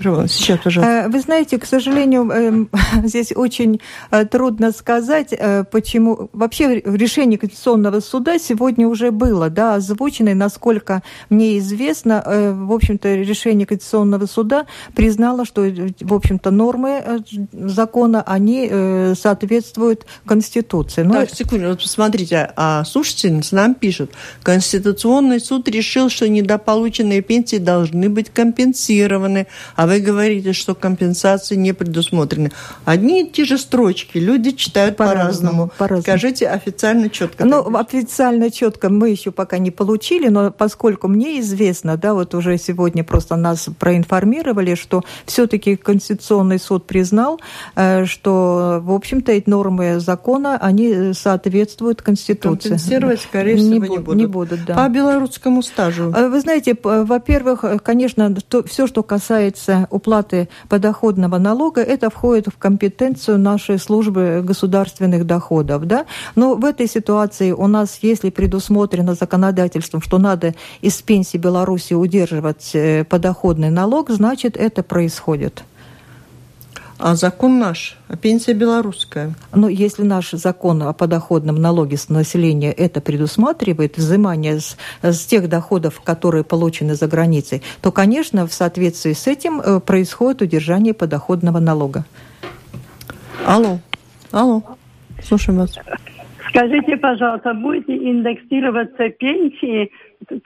[0.00, 0.92] Сейчас, пожалуйста.
[0.92, 2.70] Э, вы знаете, к сожалению, эм,
[3.04, 3.80] здесь очень
[4.10, 6.30] э, трудно сказать, э, почему...
[6.32, 13.14] Вообще решение Конституционного суда сегодня уже было, да, озвучено, и насколько мне известно, в общем-то,
[13.14, 18.68] решение Конституционного суда признало, что, в общем-то, нормы закона, они
[19.14, 21.02] соответствуют Конституции.
[21.02, 21.14] Но...
[21.14, 24.10] Так, секунду, вот посмотрите, а слушательница нам пишет,
[24.42, 31.72] Конституционный суд решил, что недополученные пенсии должны быть компенсированы, а вы говорите, что компенсации не
[31.72, 32.52] предусмотрены.
[32.84, 35.70] Одни и те же строчки люди читают по-разному.
[35.78, 37.44] По по Скажите официально четко.
[37.44, 42.58] Ну, официально четко мы еще пока не получили, но поскольку мне известно, да, вот уже
[42.58, 47.40] сегодня просто нас проинформировали, что все-таки Конституционный суд признал,
[47.76, 52.70] э, что, в общем-то, эти нормы закона, они соответствуют Конституции.
[52.70, 54.16] Компенсировать, скорее всего, не, не будут.
[54.16, 54.74] Не будут, да.
[54.74, 56.12] По белорусскому стажу?
[56.12, 62.46] Э, вы знаете, во-первых, конечно, то, все, что касается касается уплаты подоходного налога, это входит
[62.48, 65.86] в компетенцию нашей службы государственных доходов.
[65.86, 66.06] Да?
[66.36, 72.70] Но в этой ситуации у нас, если предусмотрено законодательством, что надо из пенсии Беларуси удерживать
[72.74, 75.64] э, подоходный налог, значит, это происходит.
[77.06, 79.34] А закон наш, а пенсия белорусская.
[79.54, 85.50] Ну, если наш закон о подоходном налоге с населения это предусматривает, взимание с, с тех
[85.50, 91.58] доходов, которые получены за границей, то, конечно, в соответствии с этим э, происходит удержание подоходного
[91.58, 92.06] налога.
[93.46, 93.80] Алло,
[94.32, 94.62] алло,
[95.22, 95.78] слушаем вас.
[96.48, 99.90] Скажите, пожалуйста, будете индексироваться пенсии,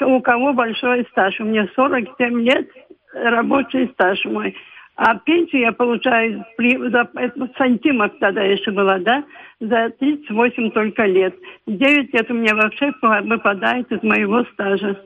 [0.01, 1.39] у кого большой стаж?
[1.39, 2.67] У меня 47 лет,
[3.15, 4.57] рабочий стаж мой.
[4.99, 7.09] А пенсию я получаю при, за,
[7.57, 9.23] сантимов тогда еще была, да,
[9.61, 11.37] за 38 только лет.
[11.69, 15.01] 9 лет у меня вообще выпадает из моего стажа.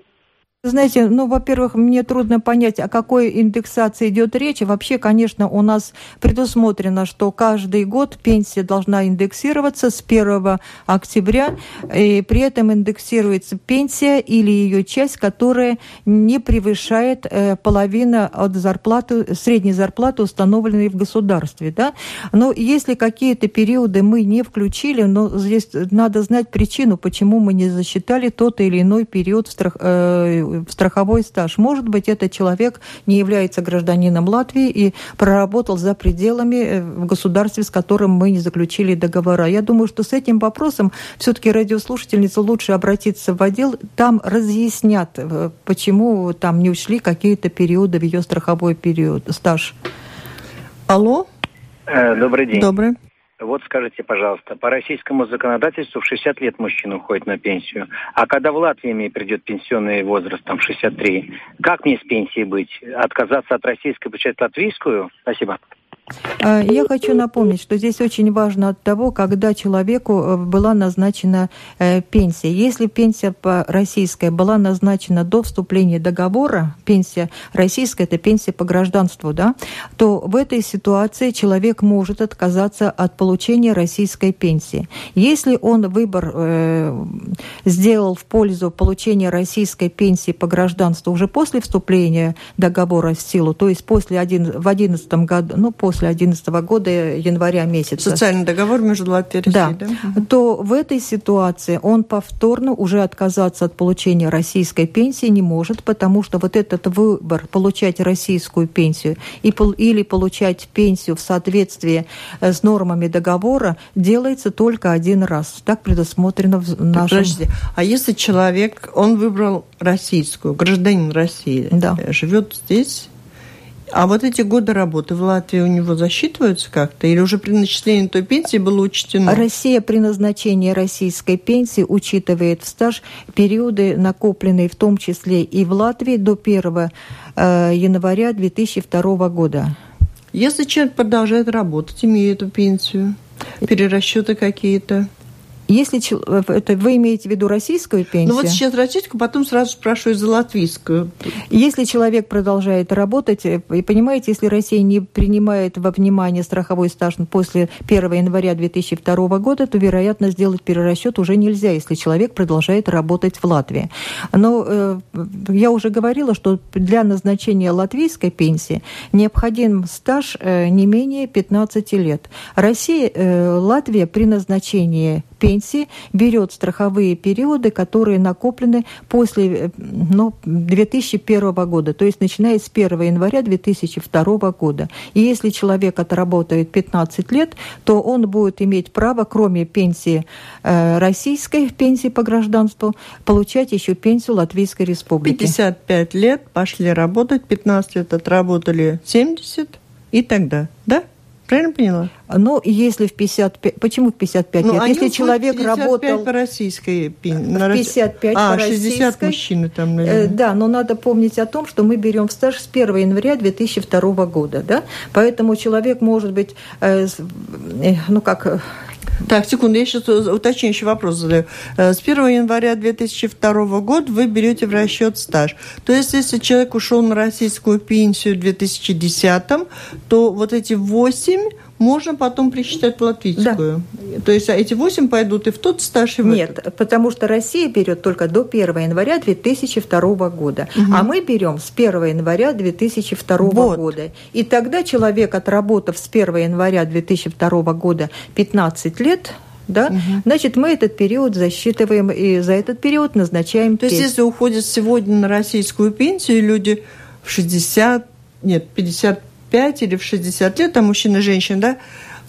[0.65, 4.61] Знаете, ну, во-первых, мне трудно понять, о какой индексации идет речь.
[4.61, 11.57] Вообще, конечно, у нас предусмотрено, что каждый год пенсия должна индексироваться с 1 октября,
[11.93, 19.35] и при этом индексируется пенсия или ее часть, которая не превышает э, половину от зарплаты,
[19.35, 21.75] средней зарплаты, установленной в государстве.
[21.77, 21.93] Да?
[22.31, 27.69] Но если какие-то периоды мы не включили, но здесь надо знать причину, почему мы не
[27.69, 31.59] засчитали тот или иной период в страх, э, страховой стаж.
[31.59, 37.63] Может быть, этот человек не является гражданином Латвии и проработал за пределами э, в государстве,
[37.63, 39.47] с которым мы не заключили договора.
[39.47, 43.77] Я думаю, что с этим вопросом все-таки радиослушательница лучше обратиться в отдел.
[43.97, 49.75] Там разъяснят, э, почему там не ушли какие-то периоды в ее страховой период, стаж.
[50.87, 51.27] Алло?
[51.87, 52.61] Э, добрый день.
[52.61, 52.95] Добрый.
[53.45, 58.53] Вот скажите, пожалуйста, по российскому законодательству в 60 лет мужчина уходит на пенсию, а когда
[58.53, 62.71] в Латвии мне придет пенсионный возраст, там 63, как мне с пенсией быть?
[62.97, 65.11] Отказаться от российской, получать латвийскую?
[65.23, 65.59] Спасибо.
[66.41, 71.49] А, я хочу напомнить, что здесь очень важно от того, когда человеку э, была назначена
[71.79, 72.53] э, пенсия.
[72.53, 79.55] Если пенсия российская была назначена до вступления договора, пенсия российская, это пенсия по гражданству, да,
[79.97, 84.89] то в этой ситуации человек может отказаться от получения российской пенсии.
[85.15, 87.05] Если он выбор э,
[87.65, 93.69] сделал в пользу получения российской пенсии по гражданству уже после вступления договора в силу, то
[93.69, 98.11] есть после один, в 2011 году, ну, после после 2011 года, января месяца.
[98.11, 99.87] Социальный договор между Латвией да, да?
[100.29, 106.23] то в этой ситуации он повторно уже отказаться от получения российской пенсии не может, потому
[106.23, 112.07] что вот этот выбор получать российскую пенсию и, или получать пенсию в соответствии
[112.41, 115.63] э, с нормами договора делается только один раз.
[115.65, 117.19] Так предусмотрено в нашем...
[117.19, 121.97] Подожди, а если человек, он выбрал российскую, гражданин России, да.
[121.99, 123.09] Э, живет здесь,
[123.93, 127.07] а вот эти годы работы в Латвии у него засчитываются как-то?
[127.07, 129.35] Или уже при начислении той пенсии было учтено?
[129.35, 133.03] Россия при назначении российской пенсии учитывает в стаж
[133.35, 136.91] периоды, накопленные в том числе и в Латвии до 1
[137.37, 139.77] э, января 2002 года.
[140.33, 143.15] Если человек продолжает работать, имеет эту пенсию,
[143.67, 145.09] перерасчеты какие-то?
[145.69, 148.35] Если э, это вы имеете в виду российскую пенсию?
[148.35, 151.11] Ну вот сейчас российскую, потом сразу спрашиваю за латвийскую.
[151.51, 157.15] Если человек продолжает работать, э, и понимаете, если Россия не принимает во внимание страховой стаж
[157.31, 163.37] после 1 января 2002 года, то, вероятно, сделать перерасчет уже нельзя, если человек продолжает работать
[163.37, 163.91] в Латвии.
[164.33, 165.01] Но э,
[165.49, 172.29] я уже говорила, что для назначения латвийской пенсии необходим стаж э, не менее 15 лет.
[172.55, 181.53] Россия, э, Латвия при назначении пенсии берет страховые периоды, которые накоплены после э, ну, 2001
[181.53, 184.89] года, то есть начиная с 1 января 2002 года.
[185.15, 190.25] И если человек отработает 15 лет, то он будет иметь право, кроме пенсии
[190.63, 195.39] э, российской, пенсии по гражданству, получать еще пенсию Латвийской Республики.
[195.39, 199.81] 55 лет пошли работать, 15 лет отработали 70
[200.13, 201.03] и тогда, да?
[201.53, 202.09] Правильно поняла?
[202.35, 203.75] Ну, если в 55...
[203.75, 204.83] Почему в 55 ну, лет?
[204.87, 206.25] Если человек 55 работал...
[206.25, 207.11] по российской...
[207.11, 209.25] В 55 а, по 60 российской...
[209.27, 210.25] мужчины там, наверное.
[210.25, 214.01] Э, да, но надо помнить о том, что мы берем стаж с 1 января 2002
[214.25, 214.83] года, да?
[215.13, 217.07] Поэтому человек может быть, э,
[217.83, 218.63] э, ну как
[219.29, 221.45] так, секунду, я сейчас уточняющий вопрос задаю.
[221.77, 225.57] С 1 января 2002 года вы берете в расчет стаж.
[225.85, 229.43] То есть, если человек ушел на российскую пенсию в 2010,
[230.09, 231.51] то вот эти 8
[231.83, 233.83] можно потом присчитать латвийскую.
[233.93, 234.21] Да.
[234.25, 236.77] То есть а эти 8 пойдут и в тот стаж, и в Нет, этот.
[236.77, 240.93] потому что Россия берет только до 1 января 2002 года, угу.
[240.95, 243.77] а мы берем с 1 января 2002 вот.
[243.77, 244.11] года.
[244.33, 249.33] И тогда человек, отработав с 1 января 2002 года 15 лет,
[249.69, 250.23] да, угу.
[250.25, 253.77] значит, мы этот период засчитываем и за этот период назначаем.
[253.77, 256.85] То есть, если уходят сегодня на российскую пенсию люди
[257.23, 258.07] в 60,
[258.43, 261.79] нет, 50 55 или в 60 лет, там мужчина и женщина, да,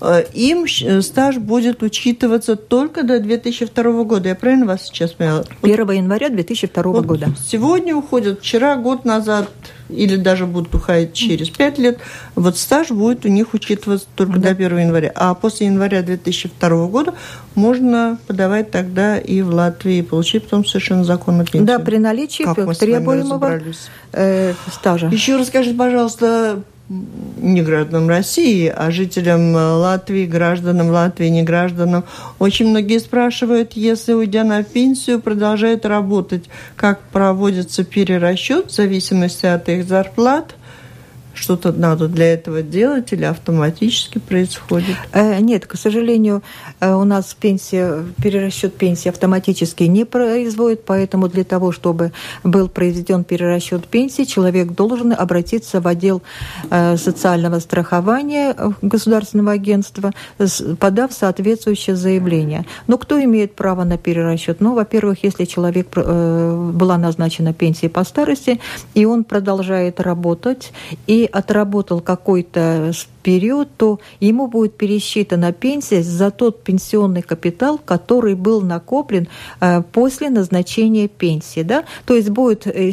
[0.06, 4.30] Э, им э, стаж будет учитываться только до 2002 года.
[4.30, 5.46] Я правильно вас сейчас поняла?
[5.62, 7.28] 1 января 2002 вот года.
[7.48, 9.50] Сегодня уходят, вчера, год назад,
[9.88, 12.00] или даже будут уходить через 5 лет,
[12.36, 14.50] вот стаж будет у них учитываться только да.
[14.50, 15.12] до 1 января.
[15.16, 17.14] А после января 2002 года
[17.56, 21.66] можно подавать тогда и в Латвии, и получить потом совершенно законную пенсию.
[21.66, 23.62] Да, при наличии как требуемого
[24.12, 25.08] э, стажа.
[25.08, 32.04] Еще расскажите, пожалуйста, не гражданам России, а жителям э, Латвии, гражданам Латвии, не гражданам.
[32.40, 39.69] Очень многие спрашивают, если, уйдя на пенсию, продолжают работать, как проводится перерасчет в зависимости от
[39.69, 40.56] их зарплат–
[41.34, 44.96] что-то надо для этого делать или автоматически происходит?
[45.12, 46.44] Э, нет, к сожалению,
[46.79, 52.12] э, у нас пенсия, перерасчет пенсии автоматически не производит, поэтому для того, чтобы
[52.44, 56.21] был произведен перерасчет пенсии, человек должен обратиться в отдел
[56.69, 60.12] э, социального страхования государственного агентства,
[60.79, 62.65] подав соответствующее заявление.
[62.88, 64.62] Но кто имеет право на перерасчет?
[64.62, 68.60] Ну, во-первых, если человек была назначена пенсия по старости,
[68.94, 70.71] и он продолжает работать,
[71.08, 72.92] и отработал какой-то
[73.24, 79.28] период, то ему будет пересчитана пенсия за тот пенсионный капитал, который был накоплен
[79.62, 81.63] э, после назначения пенсии.
[81.63, 81.86] Да?
[82.06, 82.92] То есть будет э,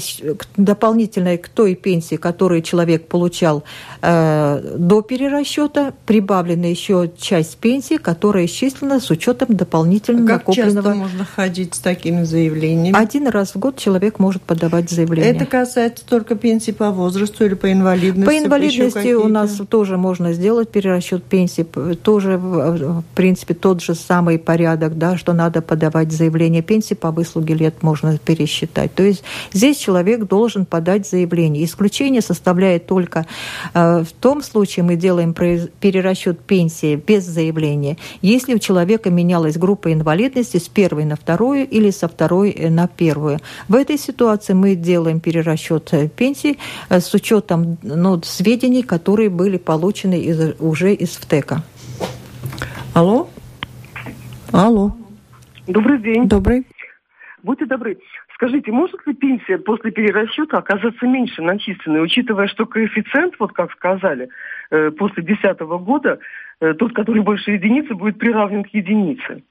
[0.57, 3.65] дополнительно к той пенсии, которую человек получал
[4.01, 10.83] э, до перерасчета, прибавлена еще часть пенсии, которая исчислена с учетом дополнительно как накопленного.
[10.83, 12.97] Как часто можно ходить с такими заявлениями?
[12.97, 15.33] Один раз в год человек может подавать заявление.
[15.33, 18.27] Это касается только пенсии по возрасту или по инвалидности?
[18.27, 23.95] По инвалидности у нас тоже можно можно сделать перерасчет пенсии, тоже, в принципе, тот же
[23.95, 28.95] самый порядок, да, что надо подавать заявление пенсии по выслуге лет можно пересчитать.
[28.95, 31.65] То есть здесь человек должен подать заявление.
[31.65, 33.27] Исключение составляет только
[33.73, 39.91] э, в том случае мы делаем перерасчет пенсии без заявления, если у человека менялась группа
[39.91, 43.39] инвалидности с первой на вторую или со второй на первую.
[43.69, 46.59] В этой ситуации мы делаем перерасчет э, пенсии
[46.91, 51.63] э, с учетом ну, сведений, которые были получены получены из, уже из ВТЭКа.
[52.95, 53.29] Алло?
[54.53, 54.93] Алло.
[55.67, 56.29] Добрый день.
[56.29, 56.67] Добрый.
[57.43, 57.99] Будьте добры.
[58.35, 64.29] Скажите, может ли пенсия после перерасчета оказаться меньше начисленной, учитывая, что коэффициент, вот как сказали,
[64.71, 66.19] э, после 2010 года,
[66.61, 69.43] э, тот, который больше единицы, будет приравнен к единице?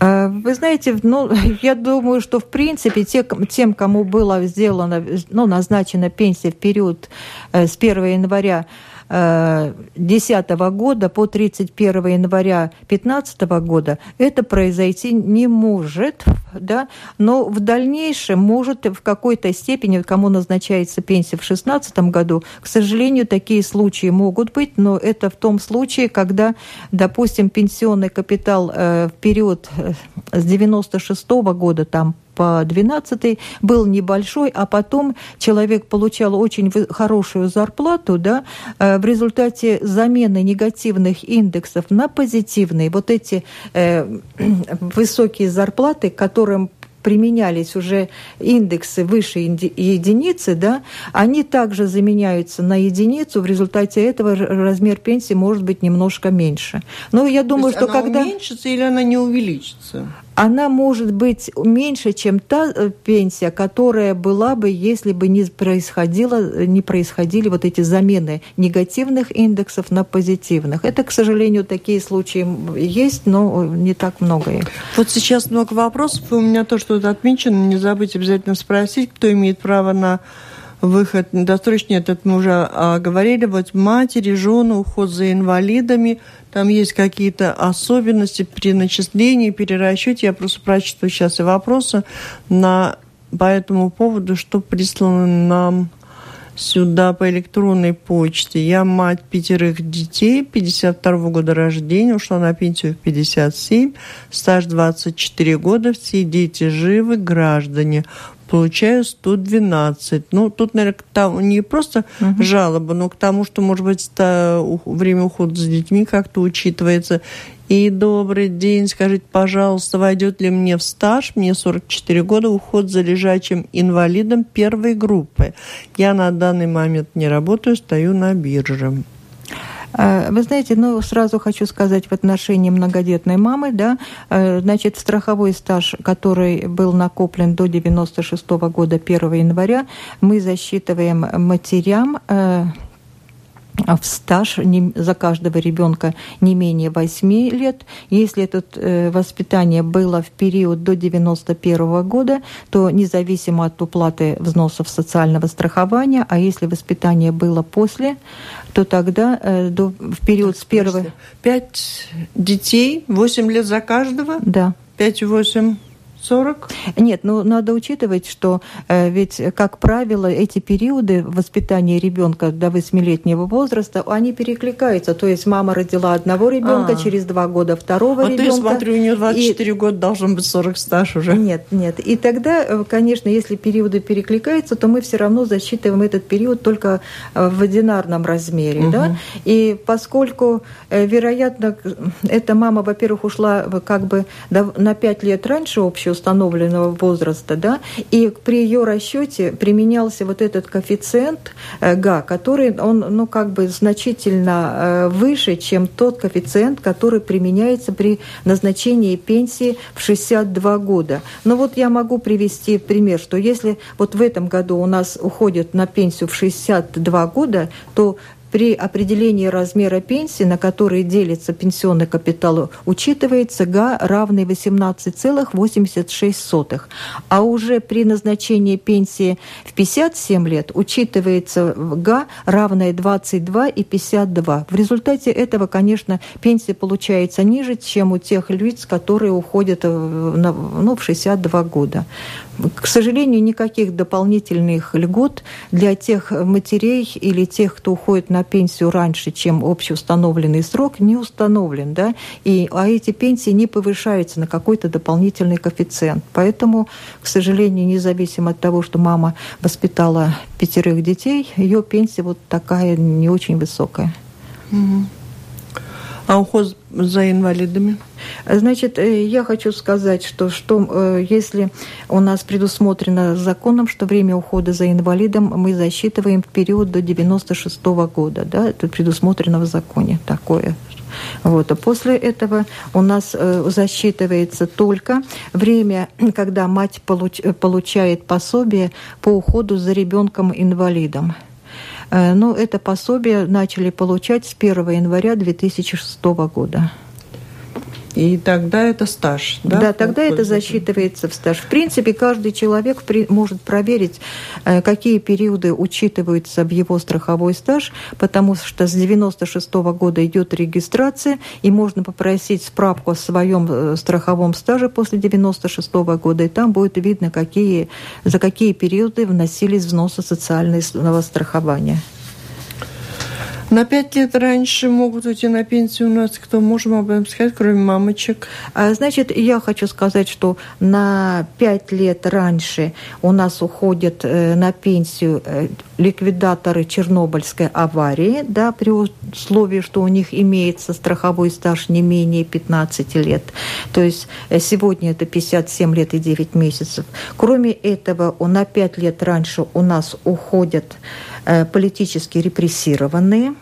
[0.00, 1.30] А, вы знаете, ну,
[1.62, 7.08] я думаю, что в принципе те, тем, кому была сделана, ну, назначена пенсия в период
[7.52, 8.66] э, с 1 января
[9.12, 16.88] 2010 года по 31 января 2015 года это произойти не может, да,
[17.18, 23.26] но в дальнейшем может в какой-то степени, кому назначается пенсия в 2016 году, к сожалению,
[23.26, 26.54] такие случаи могут быть, но это в том случае, когда,
[26.90, 29.92] допустим, пенсионный капитал э, в период э,
[30.32, 38.18] с 96 года там по 12 был небольшой, а потом человек получал очень хорошую зарплату,
[38.18, 38.44] да,
[38.78, 44.18] э, в результате замены негативных индексов на позитивные, вот эти э,
[44.80, 46.70] высокие зарплаты, которым
[47.02, 48.08] применялись уже
[48.38, 55.64] индексы выше единицы, да, они также заменяются на единицу, в результате этого размер пенсии может
[55.64, 56.82] быть немножко меньше.
[57.10, 58.20] Но я думаю, что она когда...
[58.20, 60.06] уменьшится или она не увеличится?
[60.34, 66.64] Она может быть меньше, чем та э, пенсия, которая была бы, если бы не, происходило,
[66.64, 70.84] не происходили вот эти замены негативных индексов на позитивных.
[70.84, 72.46] Это, к сожалению, такие случаи
[72.78, 74.64] есть, но не так много их.
[74.96, 79.30] Вот сейчас много вопросов, и у меня то, что отмечено, не забыть обязательно спросить, кто
[79.30, 80.20] имеет право на
[80.82, 86.20] выход досрочный, этот мы уже а, говорили, вот матери, жены, уход за инвалидами,
[86.52, 90.26] там есть какие-то особенности при начислении, перерасчете.
[90.26, 92.04] Я просто прочитаю сейчас и вопросы
[92.50, 92.96] на,
[93.36, 95.90] по этому поводу, что прислано нам
[96.54, 98.62] сюда по электронной почте.
[98.62, 103.94] Я мать пятерых детей, 52 года рождения, ушла на пенсию в 57,
[104.30, 108.04] стаж 24 года, все дети живы, граждане
[108.52, 110.24] получаю 112.
[110.30, 112.42] Ну, тут, наверное, там не просто угу.
[112.42, 117.22] жалоба, но к тому, что, может быть, время ухода за детьми как-то учитывается.
[117.68, 123.00] И добрый день, скажите, пожалуйста, войдет ли мне в стаж, мне 44 года, уход за
[123.00, 125.54] лежачим инвалидом первой группы.
[125.96, 129.02] Я на данный момент не работаю, стою на бирже.
[129.94, 133.98] Э, вы знаете, ну, сразу хочу сказать в отношении многодетной мамы, да,
[134.30, 139.86] э, значит, страховой стаж, который был накоплен до 96 -го года 1 января,
[140.20, 142.64] мы засчитываем матерям э,
[143.86, 144.58] в стаж
[144.94, 147.82] за каждого ребенка не менее 8 лет.
[148.10, 154.88] Если это э, воспитание было в период до 91 года, то независимо от уплаты взносов
[154.88, 158.16] социального страхования, а если воспитание было после,
[158.72, 161.06] то тогда э, до, в период так, с первого...
[161.42, 164.38] Пять детей, 8 лет за каждого?
[164.42, 164.74] Да.
[164.98, 165.76] 5-8
[166.22, 166.68] 40?
[166.96, 173.46] Нет, ну надо учитывать, что э, ведь, как правило, эти периоды воспитания ребенка до восьмилетнего
[173.46, 175.14] возраста, они перекликаются.
[175.14, 176.96] То есть мама родила одного ребенка, а.
[176.96, 178.50] через два года второго а ребенка.
[178.52, 179.74] Вот я смотрю, у нее 24 и...
[179.74, 181.34] года должен быть 40 стаж уже.
[181.34, 181.98] Нет, нет.
[181.98, 187.00] И тогда, э, конечно, если периоды перекликаются, то мы все равно засчитываем этот период только
[187.34, 188.82] э, в одинарном размере.
[188.82, 188.90] Угу.
[188.90, 189.16] Да?
[189.44, 191.76] И поскольку, э, вероятно,
[192.28, 198.32] эта мама, во-первых, ушла как бы на 5 лет раньше общего установленного возраста, да, и
[198.44, 204.74] при ее расчете применялся вот этот коэффициент э, ГА, который он, ну, как бы значительно
[204.74, 211.22] э, выше, чем тот коэффициент, который применяется при назначении пенсии в 62 года.
[211.44, 215.74] Но вот я могу привести пример, что если вот в этом году у нас уходит
[215.74, 218.16] на пенсию в 62 года, то
[218.52, 226.80] при определении размера пенсии, на который делится пенсионный капитал, учитывается га равный 18,86.
[227.28, 234.66] А уже при назначении пенсии в 57 лет учитывается га равная 22,52.
[234.68, 241.02] В результате этого, конечно, пенсия получается ниже, чем у тех лиц, которые уходят ну, в
[241.02, 242.04] 62 года.
[242.74, 249.30] К сожалению, никаких дополнительных льгот для тех матерей или тех, кто уходит на пенсию раньше,
[249.30, 251.94] чем общеустановленный срок, не установлен.
[251.94, 252.14] Да?
[252.44, 256.22] И, а эти пенсии не повышаются на какой-то дополнительный коэффициент.
[256.34, 256.88] Поэтому,
[257.22, 263.30] к сожалению, независимо от того, что мама воспитала пятерых детей, ее пенсия вот такая не
[263.30, 264.14] очень высокая.
[266.26, 267.96] А уход за инвалидами?
[268.46, 271.70] Значит, э, я хочу сказать, что, что э, если
[272.08, 277.80] у нас предусмотрено законом, что время ухода за инвалидом мы засчитываем в период до 96
[277.82, 280.74] -го года, да, это предусмотрено в законе такое.
[281.42, 281.70] Вот.
[281.70, 282.64] А после этого
[282.94, 285.22] у нас э, засчитывается только
[285.52, 291.34] время, когда мать получ, получает пособие по уходу за ребенком инвалидом.
[292.10, 296.90] Э, но это пособие начали получать с 1 января 2006 года.
[298.14, 299.80] И тогда это стаж, да?
[299.80, 301.58] Да, тогда это засчитывается в стаж.
[301.58, 304.20] В принципе, каждый человек может проверить,
[304.64, 310.52] э, какие периоды учитываются в его страховой стаж, потому что с 96 -го года идет
[310.54, 316.48] регистрация, и можно попросить справку о своем э, страховом стаже после 96 -го года, и
[316.48, 317.88] там будет видно, какие,
[318.24, 321.98] за какие периоды вносились взносы социального страхования.
[323.72, 327.54] На пять лет раньше могут уйти на пенсию у нас, кто можем об этом сказать,
[327.56, 328.46] кроме мамочек?
[328.74, 332.92] А, значит, я хочу сказать, что на пять лет раньше
[333.22, 340.08] у нас уходят э, на пенсию э, ликвидаторы Чернобыльской аварии, да, при условии, что у
[340.08, 343.54] них имеется страховой стаж не менее 15 лет.
[343.94, 347.06] То есть э, сегодня это 57 лет и 9 месяцев.
[347.38, 350.94] Кроме этого, на пять лет раньше у нас уходят
[351.72, 353.54] политически репрессированные–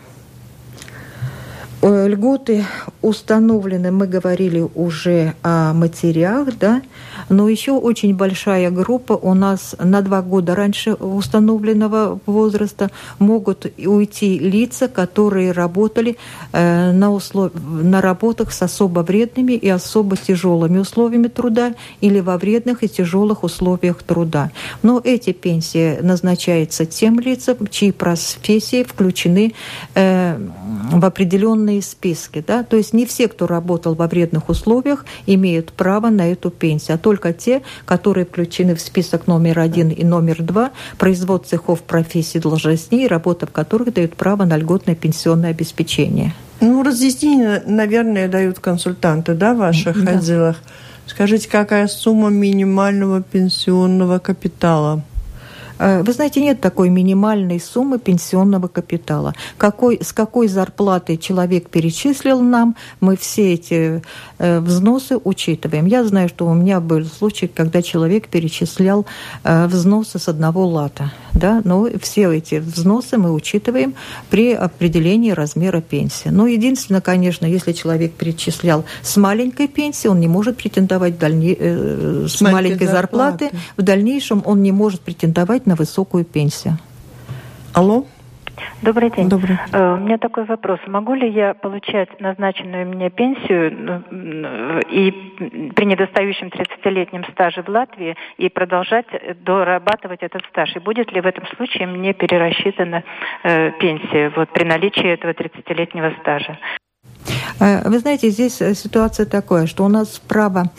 [1.81, 2.65] льготы
[3.01, 6.81] установлены, мы говорили уже о матерях, да,
[7.29, 14.37] но еще очень большая группа у нас на два года раньше установленного возраста могут уйти
[14.37, 16.17] лица, которые работали
[16.51, 17.51] э, на, услов...
[17.55, 23.43] на работах с особо вредными и особо тяжелыми условиями труда или во вредных и тяжелых
[23.43, 24.51] условиях труда.
[24.83, 29.53] Но эти пенсии назначаются тем лицам, чьи профессии включены
[29.95, 30.37] э,
[30.91, 32.43] в определенные черные списки.
[32.45, 32.63] Да?
[32.63, 36.97] То есть не все, кто работал во вредных условиях, имеют право на эту пенсию, а
[36.97, 43.07] только те, которые включены в список номер один и номер два, производ цехов профессий должностей,
[43.07, 46.33] работа в которых дают право на льготное пенсионное обеспечение.
[46.59, 50.11] Ну, разъяснение, наверное, дают консультанты, да, в ваших да.
[50.11, 50.57] отделах.
[51.07, 55.01] Скажите, какая сумма минимального пенсионного капитала?
[55.81, 59.33] Э, вы знаете, нет такой минимальной суммы пенсионного капитала.
[59.57, 64.03] Какой, с какой зарплаты человек перечислил нам, мы все эти
[64.37, 65.87] э, взносы учитываем.
[65.87, 69.05] Я знаю, что у меня был случай, когда человек перечислял
[69.43, 71.11] э, взносы с одного лата.
[71.33, 71.61] Да?
[71.63, 73.95] Но все эти взносы мы учитываем
[74.29, 76.29] при определении размера пенсии.
[76.29, 81.55] Но единственное, конечно, если человек перечислял с маленькой пенсии, он не может претендовать дальне...
[81.55, 83.45] с, с маленькой зарплаты.
[83.45, 83.65] зарплаты.
[83.77, 86.77] В дальнейшем он не может претендовать на высокую пенсию.
[87.73, 88.05] Алло?
[88.81, 89.29] Добрый день.
[89.29, 89.57] Добрый.
[89.71, 90.79] Uh, у меня такой вопрос.
[90.87, 95.11] Могу ли я получать назначенную мне пенсию ну, и
[95.75, 99.07] при недостающем 30-летнем стаже в Латвии и продолжать
[99.43, 100.75] дорабатывать этот стаж?
[100.75, 103.03] И будет ли в этом случае мне перерасчитана
[103.43, 106.57] пенсия вот, при наличии этого 30-летнего стажа?
[107.59, 110.69] Э, вы знаете, здесь э, ситуация такая, что у нас право...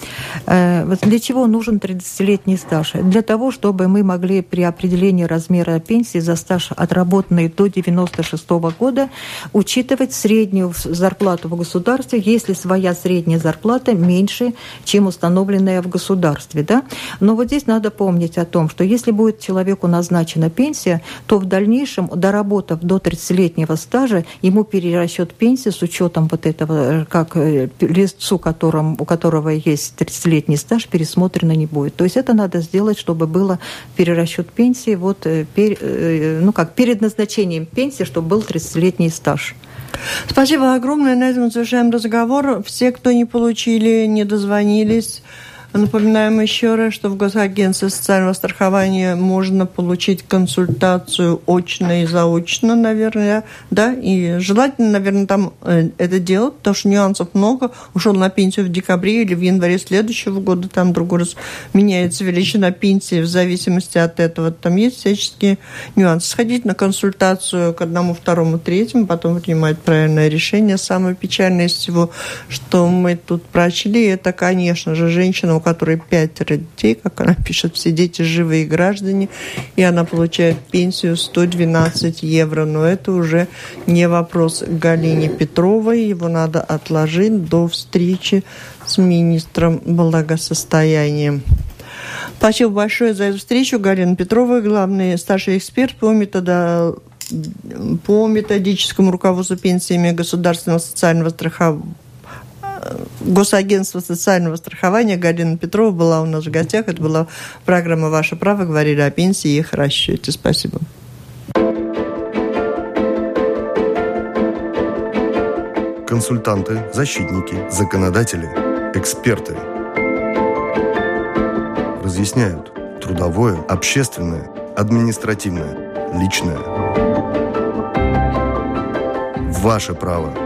[0.47, 2.93] Э, для чего нужен 30-летний стаж?
[2.95, 8.73] Для того, чтобы мы могли при определении размера пенсии за стаж, отработанный до 96 -го
[8.79, 9.09] года,
[9.53, 14.55] учитывать среднюю зарплату в государстве, если своя средняя зарплата меньше,
[14.85, 16.63] чем установленная в государстве.
[16.63, 16.83] Да?
[17.21, 21.45] Но вот здесь надо помнить о том, что если будет человеку назначена пенсия, то в
[21.45, 27.69] дальнейшем, доработав до 30-летнего стажа, ему перерасчет пенсии с учетом вот этого этого, как э,
[27.81, 31.97] лицу, которым, у которого есть 30-летний стаж, пересмотрено не будет.
[31.97, 33.59] То есть это надо сделать, чтобы было
[33.97, 39.55] перерасчет пенсии, вот, э, пер, э, ну как, перед назначением пенсии, чтобы был 30-летний стаж.
[40.29, 41.15] Спасибо огромное.
[41.15, 42.63] На этом завершаем разговор.
[42.65, 45.23] Все, кто не получили, не дозвонились,
[45.73, 53.45] Напоминаем еще раз, что в Госагентстве социального страхования можно получить консультацию очно и заочно, наверное,
[53.71, 57.71] да, и желательно, наверное, там э, это делать, потому что нюансов много.
[57.95, 61.37] Ушел на пенсию в декабре или в январе следующего года, там другой раз
[61.73, 64.51] меняется величина пенсии в зависимости от этого.
[64.51, 65.57] Там есть всяческие
[65.97, 66.29] нюансы.
[66.29, 70.77] Сходить на консультацию к одному, второму, третьему, потом принимать правильное решение.
[70.77, 72.11] Самое печальное из всего,
[72.51, 77.91] что мы тут прочли, это, конечно же, женщина, которой пятеро детей, как она пишет, все
[77.91, 79.29] дети живые граждане,
[79.77, 82.65] и она получает пенсию 112 евро.
[82.65, 83.49] Но это уже
[83.87, 88.45] не вопрос Галине Петровой, его надо отложить до встречи
[88.87, 91.41] с министром благосостояния.
[92.39, 93.79] Спасибо большое за эту встречу.
[93.79, 96.95] Галина Петрова, главный старший эксперт по метода
[98.05, 101.85] по методическому руководству пенсиями государственного социального страхования
[103.21, 106.89] Госагентство социального страхования Галина Петрова была у нас в гостях.
[106.89, 107.27] Это была
[107.65, 108.65] программа «Ваше право».
[108.65, 110.33] Говорили о пенсии и их расчете.
[110.33, 110.81] Спасибо.
[116.07, 118.47] Консультанты, защитники, законодатели,
[118.95, 119.57] эксперты
[122.05, 125.75] разъясняют трудовое, общественное, административное,
[126.21, 126.59] личное.
[129.63, 130.35] Ваше право–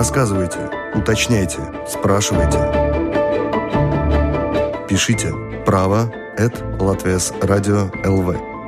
[0.00, 0.58] Рассказывайте,
[0.94, 2.58] уточняйте, спрашивайте.
[4.88, 5.30] Пишите
[5.66, 8.59] право at Латвес Радио ЛВ.